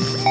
Yeah. 0.00 0.29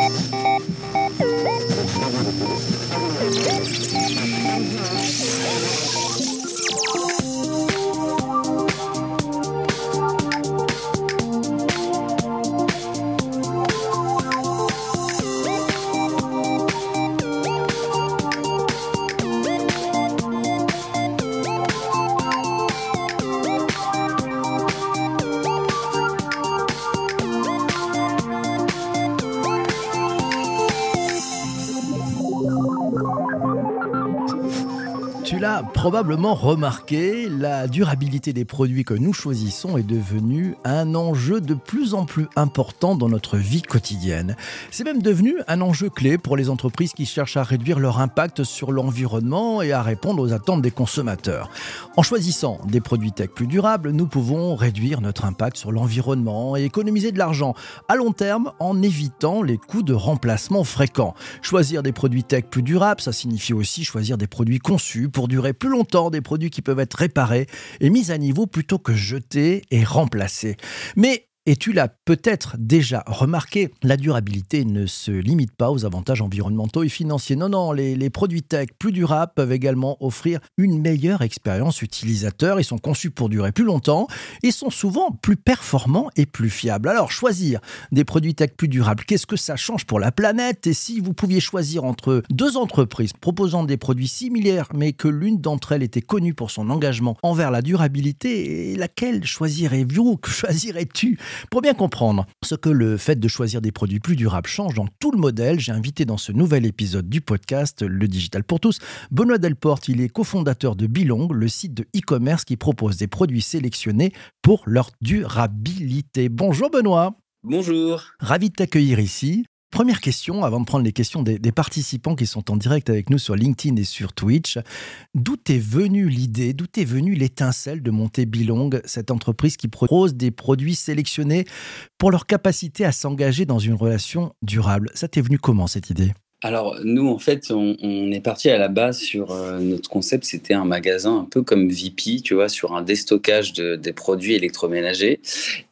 Probablement 35.79 36.35
remarqué, 36.35 37.29
la 37.29 37.69
durabilité 37.69 38.33
des 38.33 38.43
produits 38.43 38.83
que 38.83 38.93
nous 38.93 39.13
choisissons 39.13 39.77
est 39.77 39.83
devenue 39.83 40.55
un 40.65 40.93
enjeu 40.93 41.39
de 41.39 41.53
plus 41.53 41.93
en 41.93 42.03
plus 42.03 42.27
important 42.35 42.95
dans 42.95 43.07
notre 43.07 43.37
vie 43.37 43.61
quotidienne. 43.61 44.35
C'est 44.71 44.83
même 44.83 45.01
devenu 45.01 45.35
un 45.47 45.61
enjeu 45.61 45.89
clé 45.89 46.17
pour 46.17 46.35
les 46.35 46.49
entreprises 46.49 46.91
qui 46.91 47.05
cherchent 47.05 47.37
à 47.37 47.43
réduire 47.43 47.79
leur 47.79 48.01
impact 48.01 48.43
sur 48.43 48.73
l'environnement 48.73 49.61
et 49.61 49.71
à 49.71 49.81
répondre 49.81 50.21
aux 50.21 50.33
attentes 50.33 50.61
des 50.61 50.69
consommateurs. 50.69 51.49
En 51.95 52.03
choisissant 52.03 52.59
des 52.67 52.81
produits 52.81 53.13
tech 53.13 53.29
plus 53.29 53.47
durables, 53.47 53.91
nous 53.91 54.05
pouvons 54.05 54.57
réduire 54.57 54.99
notre 54.99 55.23
impact 55.23 55.55
sur 55.55 55.71
l'environnement 55.71 56.57
et 56.57 56.65
économiser 56.65 57.13
de 57.13 57.19
l'argent 57.19 57.53
à 57.87 57.95
long 57.95 58.11
terme 58.11 58.51
en 58.59 58.81
évitant 58.81 59.41
les 59.43 59.57
coûts 59.57 59.83
de 59.83 59.93
remplacement 59.93 60.65
fréquents. 60.65 61.15
Choisir 61.41 61.83
des 61.83 61.93
produits 61.93 62.25
tech 62.25 62.47
plus 62.51 62.63
durables, 62.63 62.99
ça 62.99 63.13
signifie 63.13 63.53
aussi 63.53 63.85
choisir 63.85 64.17
des 64.17 64.27
produits 64.27 64.59
conçus 64.59 65.07
pour 65.07 65.29
durer 65.29 65.53
plus 65.53 65.68
longtemps, 65.69 66.09
des 66.09 66.21
produits 66.21 66.49
qui 66.49 66.61
peuvent 66.61 66.79
être 66.79 66.95
réparés 66.95 67.47
et 67.79 67.89
mis 67.89 68.11
à 68.11 68.17
niveau 68.17 68.47
plutôt 68.47 68.79
que 68.79 68.93
jetés 68.93 69.63
et 69.71 69.83
remplacés. 69.83 70.57
Mais 70.95 71.28
et 71.45 71.55
tu 71.55 71.71
l'as 71.71 71.87
peut-être 71.87 72.57
déjà 72.59 73.03
remarqué, 73.07 73.73
la 73.81 73.97
durabilité 73.97 74.65
ne 74.65 74.85
se 74.85 75.09
limite 75.09 75.55
pas 75.55 75.71
aux 75.71 75.83
avantages 75.83 76.21
environnementaux 76.21 76.83
et 76.83 76.89
financiers. 76.89 77.35
Non, 77.35 77.49
non, 77.49 77.71
les, 77.71 78.09
produits 78.11 78.43
tech 78.43 78.69
plus 78.77 78.91
durables 78.91 79.31
peuvent 79.35 79.51
également 79.51 79.97
offrir 79.99 80.41
une 80.57 80.79
meilleure 80.79 81.23
expérience 81.23 81.81
utilisateur. 81.81 82.59
Ils 82.59 82.65
sont 82.65 82.77
conçus 82.77 83.09
pour 83.09 83.29
durer 83.29 83.51
plus 83.51 83.63
longtemps 83.63 84.07
et 84.43 84.51
sont 84.51 84.69
souvent 84.69 85.11
plus 85.11 85.37
performants 85.37 86.09
et 86.15 86.27
plus 86.27 86.51
fiables. 86.51 86.87
Alors, 86.87 87.11
choisir 87.11 87.61
des 87.91 88.03
produits 88.03 88.35
tech 88.35 88.51
plus 88.55 88.67
durables, 88.67 89.03
qu'est-ce 89.05 89.25
que 89.25 89.37
ça 89.37 89.55
change 89.55 89.85
pour 89.85 89.99
la 89.99 90.11
planète? 90.11 90.67
Et 90.67 90.73
si 90.73 90.99
vous 90.99 91.13
pouviez 91.13 91.39
choisir 91.39 91.83
entre 91.83 92.21
deux 92.29 92.57
entreprises 92.57 93.13
proposant 93.13 93.63
des 93.63 93.77
produits 93.77 94.07
similaires, 94.07 94.67
mais 94.75 94.93
que 94.93 95.07
l'une 95.07 95.41
d'entre 95.41 95.71
elles 95.71 95.83
était 95.83 96.01
connue 96.01 96.35
pour 96.35 96.51
son 96.51 96.69
engagement 96.69 97.17
envers 97.23 97.49
la 97.49 97.63
durabilité, 97.63 98.75
laquelle 98.75 99.25
choisirais-vous? 99.25 100.19
Choisirais-tu? 100.25 101.17
Pour 101.51 101.61
bien 101.61 101.73
comprendre 101.73 102.25
ce 102.43 102.55
que 102.55 102.69
le 102.69 102.97
fait 102.97 103.19
de 103.19 103.27
choisir 103.27 103.61
des 103.61 103.71
produits 103.71 103.99
plus 103.99 104.15
durables 104.15 104.49
change 104.49 104.73
dans 104.73 104.87
tout 104.99 105.11
le 105.11 105.17
modèle, 105.17 105.59
j'ai 105.59 105.71
invité 105.71 106.05
dans 106.05 106.17
ce 106.17 106.31
nouvel 106.31 106.65
épisode 106.65 107.09
du 107.09 107.21
podcast 107.21 107.81
Le 107.81 108.07
Digital 108.07 108.43
pour 108.43 108.59
tous 108.59 108.79
Benoît 109.11 109.37
Delporte. 109.37 109.87
Il 109.87 110.01
est 110.01 110.09
cofondateur 110.09 110.75
de 110.75 110.87
Bilong, 110.87 111.27
le 111.31 111.47
site 111.47 111.73
de 111.73 111.83
e-commerce 111.95 112.45
qui 112.45 112.57
propose 112.57 112.97
des 112.97 113.07
produits 113.07 113.41
sélectionnés 113.41 114.13
pour 114.41 114.63
leur 114.65 114.91
durabilité. 115.01 116.29
Bonjour 116.29 116.69
Benoît. 116.69 117.15
Bonjour. 117.43 118.03
Ravi 118.19 118.49
de 118.49 118.55
t'accueillir 118.55 118.99
ici. 118.99 119.45
Première 119.71 120.01
question, 120.01 120.43
avant 120.43 120.59
de 120.59 120.65
prendre 120.65 120.83
les 120.83 120.91
questions 120.91 121.21
des, 121.21 121.51
participants 121.51 122.15
qui 122.15 122.25
sont 122.25 122.49
en 122.51 122.57
direct 122.57 122.89
avec 122.89 123.11
nous 123.11 123.19
sur 123.19 123.35
LinkedIn 123.35 123.75
et 123.75 123.83
sur 123.83 124.13
Twitch. 124.13 124.57
D'où 125.13 125.35
est 125.47 125.59
venue 125.59 126.09
l'idée, 126.09 126.53
d'où 126.53 126.65
est 126.75 126.85
venue 126.85 127.13
l'étincelle 127.13 127.83
de 127.83 127.91
monter 127.91 128.25
Bilong, 128.25 128.71
cette 128.85 129.11
entreprise 129.11 129.57
qui 129.57 129.67
propose 129.67 130.15
des 130.15 130.31
produits 130.31 130.75
sélectionnés 130.75 131.45
pour 131.99 132.09
leur 132.09 132.25
capacité 132.25 132.83
à 132.83 132.91
s'engager 132.91 133.45
dans 133.45 133.59
une 133.59 133.75
relation 133.75 134.33
durable? 134.41 134.89
Ça 134.95 135.07
t'est 135.07 135.21
venu 135.21 135.37
comment 135.37 135.67
cette 135.67 135.91
idée? 135.91 136.13
Alors 136.41 136.77
nous, 136.83 137.07
en 137.09 137.19
fait, 137.19 137.51
on, 137.51 138.11
est 138.11 138.21
parti 138.21 138.49
à 138.49 138.57
la 138.57 138.69
base 138.69 138.97
sur 138.97 139.31
euh, 139.31 139.59
notre 139.59 139.89
concept, 139.89 140.23
c'était 140.23 140.53
un 140.53 140.63
magasin 140.63 141.17
un 141.17 141.25
peu 141.25 141.43
comme 141.43 141.67
VP, 141.67 142.21
tu 142.23 142.33
vois, 142.33 142.47
sur 142.47 142.73
un 142.73 142.81
déstockage 142.81 143.51
de, 143.53 143.75
des 143.75 143.91
produits 143.91 144.35
électroménagers. 144.35 145.19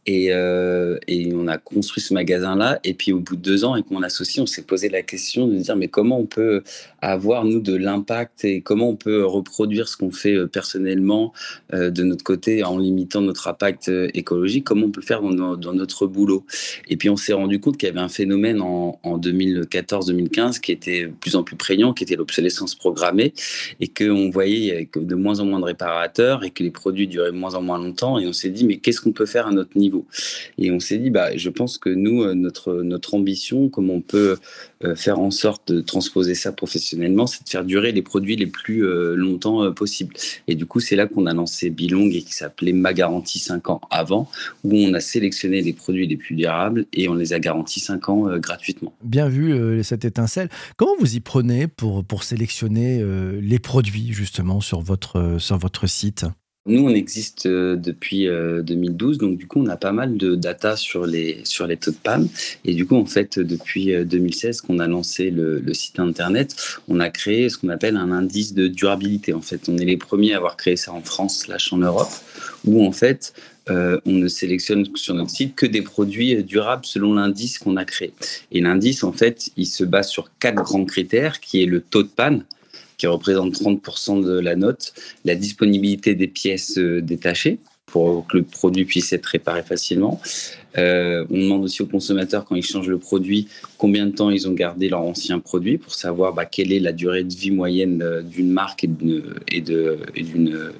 Et, 0.07 0.29
euh, 0.31 0.97
et, 1.07 1.33
on 1.33 1.47
a 1.47 1.57
construit 1.57 2.01
ce 2.01 2.13
magasin-là. 2.13 2.79
Et 2.85 2.93
puis 2.93 3.11
au 3.11 3.19
bout 3.19 3.35
de 3.35 3.41
deux 3.41 3.65
ans, 3.65 3.73
avec 3.73 3.91
mon 3.91 4.01
associé, 4.01 4.41
on 4.41 4.45
s'est 4.45 4.63
posé 4.63 4.87
la 4.87 5.01
question 5.01 5.47
de 5.47 5.55
dire 5.57 5.75
mais 5.75 5.89
comment 5.89 6.17
on 6.17 6.25
peut 6.25 6.63
avoir 7.01 7.43
nous 7.43 7.59
de 7.59 7.75
l'impact 7.75 8.45
et 8.45 8.61
comment 8.61 8.89
on 8.89 8.95
peut 8.95 9.25
reproduire 9.25 9.89
ce 9.89 9.97
qu'on 9.97 10.11
fait 10.11 10.33
euh, 10.33 10.47
personnellement 10.47 11.33
euh, 11.73 11.89
de 11.89 12.03
notre 12.03 12.23
côté 12.23 12.63
en 12.63 12.77
limitant 12.77 13.19
notre 13.19 13.49
impact 13.49 13.91
écologique? 14.13 14.63
Comment 14.63 14.85
on 14.85 14.91
peut 14.91 15.01
faire 15.01 15.21
dans, 15.21 15.57
dans 15.57 15.73
notre 15.73 16.07
boulot? 16.07 16.45
Et 16.87 16.95
puis 16.95 17.09
on 17.09 17.17
s'est 17.17 17.33
rendu 17.33 17.59
compte 17.59 17.75
qu'il 17.75 17.87
y 17.87 17.91
avait 17.91 17.99
un 17.99 18.07
phénomène 18.07 18.61
en, 18.61 18.99
en 19.03 19.19
2014-2015 19.19 20.61
qui 20.61 20.71
était 20.71 21.07
de 21.07 21.11
plus 21.11 21.35
en 21.35 21.43
plus 21.43 21.57
prégnant, 21.57 21.93
qui 21.93 22.05
était 22.05 22.15
l'obsolescence 22.15 22.75
programmée, 22.75 23.33
et 23.81 23.89
qu'on 23.89 24.29
voyait 24.29 24.89
de 24.95 25.15
moins 25.15 25.41
en 25.41 25.45
moins 25.45 25.59
de 25.59 25.65
réparateurs 25.65 26.45
et 26.45 26.51
que 26.51 26.63
les 26.63 26.71
produits 26.71 27.07
duraient 27.07 27.33
de 27.33 27.37
moins 27.37 27.55
en 27.55 27.61
moins 27.61 27.77
longtemps. 27.77 28.19
Et 28.19 28.25
on 28.25 28.33
s'est 28.33 28.49
dit 28.49 28.65
mais 28.65 28.77
qu'est-ce 28.77 29.01
qu'on 29.01 29.11
peut 29.11 29.25
faire 29.25 29.47
à 29.47 29.51
notre 29.51 29.77
niveau? 29.77 29.96
Et 30.57 30.71
on 30.71 30.79
s'est 30.79 30.97
dit, 30.97 31.09
bah, 31.09 31.35
je 31.35 31.49
pense 31.49 31.77
que 31.77 31.89
nous, 31.89 32.23
euh, 32.23 32.33
notre, 32.33 33.13
ambition, 33.13 33.69
comment 33.69 33.93
on 33.93 34.01
peut 34.01 34.37
euh, 34.83 34.95
faire 34.95 35.19
en 35.19 35.31
sorte 35.31 35.71
de 35.71 35.81
transposer 35.81 36.35
ça 36.35 36.51
professionnellement, 36.51 37.27
c'est 37.27 37.43
de 37.43 37.49
faire 37.49 37.63
durer 37.63 37.91
les 37.91 38.01
produits 38.01 38.35
les 38.35 38.47
plus 38.47 38.85
euh, 38.85 39.15
longtemps 39.15 39.71
possible. 39.71 40.15
Et 40.47 40.55
du 40.55 40.65
coup, 40.65 40.79
c'est 40.79 40.95
là 40.95 41.07
qu'on 41.07 41.25
a 41.25 41.33
lancé 41.33 41.69
Bilong 41.69 42.09
et 42.11 42.21
qui 42.21 42.33
s'appelait 42.33 42.73
Ma 42.73 42.93
Garantie 42.93 43.39
5 43.39 43.69
ans 43.69 43.81
avant, 43.89 44.29
où 44.63 44.75
on 44.75 44.93
a 44.93 44.99
sélectionné 44.99 45.61
les 45.61 45.73
produits 45.73 46.07
les 46.07 46.17
plus 46.17 46.35
durables 46.35 46.85
et 46.93 47.09
on 47.09 47.13
les 47.13 47.33
a 47.33 47.39
garantis 47.39 47.79
5 47.79 48.09
ans 48.09 48.37
gratuitement. 48.37 48.93
Bien 49.03 49.29
vu 49.29 49.83
cette 49.83 50.05
étincelle. 50.05 50.49
Comment 50.75 50.93
vous 50.99 51.15
y 51.15 51.19
prenez 51.19 51.67
pour, 51.67 52.23
sélectionner 52.23 53.03
les 53.41 53.59
produits 53.59 54.11
justement 54.11 54.59
sur 54.61 54.81
votre 54.81 55.87
site? 55.87 56.25
Nous, 56.67 56.83
on 56.83 56.89
existe 56.89 57.45
euh, 57.45 57.75
depuis 57.75 58.27
2012, 58.27 59.15
euh, 59.15 59.19
donc 59.19 59.37
du 59.37 59.47
coup, 59.47 59.61
on 59.61 59.67
a 59.67 59.77
pas 59.77 59.91
mal 59.91 60.17
de 60.17 60.35
data 60.35 60.75
sur 60.75 61.05
les, 61.05 61.41
sur 61.43 61.65
les 61.65 61.77
taux 61.77 61.91
de 61.91 61.97
panne. 61.97 62.27
Et 62.65 62.73
du 62.73 62.85
coup, 62.85 62.95
en 62.95 63.05
fait, 63.05 63.39
depuis 63.39 63.93
2016 64.05 64.57
euh, 64.57 64.67
qu'on 64.67 64.79
a 64.79 64.87
lancé 64.87 65.29
le, 65.31 65.73
site 65.73 65.99
internet, 65.99 66.55
on 66.87 66.99
a 66.99 67.09
créé 67.09 67.49
ce 67.49 67.57
qu'on 67.57 67.69
appelle 67.69 67.97
un 67.97 68.11
indice 68.11 68.53
de 68.53 68.67
durabilité. 68.67 69.33
En 69.33 69.41
fait, 69.41 69.69
on 69.69 69.77
est 69.77 69.85
les 69.85 69.97
premiers 69.97 70.33
à 70.33 70.37
avoir 70.37 70.57
créé 70.57 70.75
ça 70.75 70.93
en 70.93 71.01
France, 71.01 71.39
slash 71.39 71.71
en 71.71 71.77
Europe, 71.77 72.11
où 72.65 72.85
en 72.85 72.91
fait, 72.91 73.33
on 73.69 74.13
ne 74.13 74.29
sélectionne 74.29 74.87
sur 74.95 75.13
notre 75.13 75.29
site 75.29 75.53
que 75.55 75.65
des 75.65 75.81
produits 75.81 76.41
durables 76.41 76.85
selon 76.85 77.15
l'indice 77.15 77.59
qu'on 77.59 77.75
a 77.75 77.83
créé. 77.83 78.13
Et 78.53 78.61
l'indice, 78.61 79.03
en 79.03 79.11
fait, 79.11 79.49
il 79.57 79.65
se 79.65 79.83
base 79.83 80.07
sur 80.07 80.31
quatre 80.39 80.63
grands 80.63 80.85
critères, 80.85 81.41
qui 81.41 81.61
est 81.61 81.65
le 81.65 81.81
taux 81.81 82.03
de 82.03 82.07
panne, 82.07 82.45
qui 82.97 83.07
représente 83.07 83.53
30% 83.53 84.23
de 84.23 84.39
la 84.39 84.55
note, 84.55 84.93
la 85.23 85.35
disponibilité 85.35 86.15
des 86.15 86.27
pièces 86.27 86.77
euh, 86.77 87.01
détachées 87.01 87.59
pour 87.85 88.27
que 88.27 88.37
le 88.37 88.43
produit 88.43 88.83
puisse 88.83 89.13
être 89.13 89.27
réparé 89.27 89.63
facilement. 89.63 90.19
Euh, 90.77 91.25
on 91.29 91.37
demande 91.37 91.63
aussi 91.63 91.81
aux 91.81 91.85
consommateurs, 91.85 92.43
quand 92.43 92.55
ils 92.55 92.65
changent 92.65 92.89
le 92.89 92.97
produit, 92.97 93.47
combien 93.77 94.05
de 94.05 94.11
temps 94.11 94.29
ils 94.29 94.45
ont 94.49 94.51
gardé 94.51 94.89
leur 94.89 95.01
ancien 95.01 95.39
produit 95.39 95.77
pour 95.77 95.93
savoir 95.93 96.33
bah, 96.33 96.43
quelle 96.43 96.73
est 96.73 96.81
la 96.81 96.91
durée 96.91 97.23
de 97.23 97.33
vie 97.33 97.49
moyenne 97.49 98.01
euh, 98.01 98.21
d'une 98.21 98.51
marque 98.51 98.83
et, 98.83 98.87
de, 98.87 99.35
et, 99.49 99.63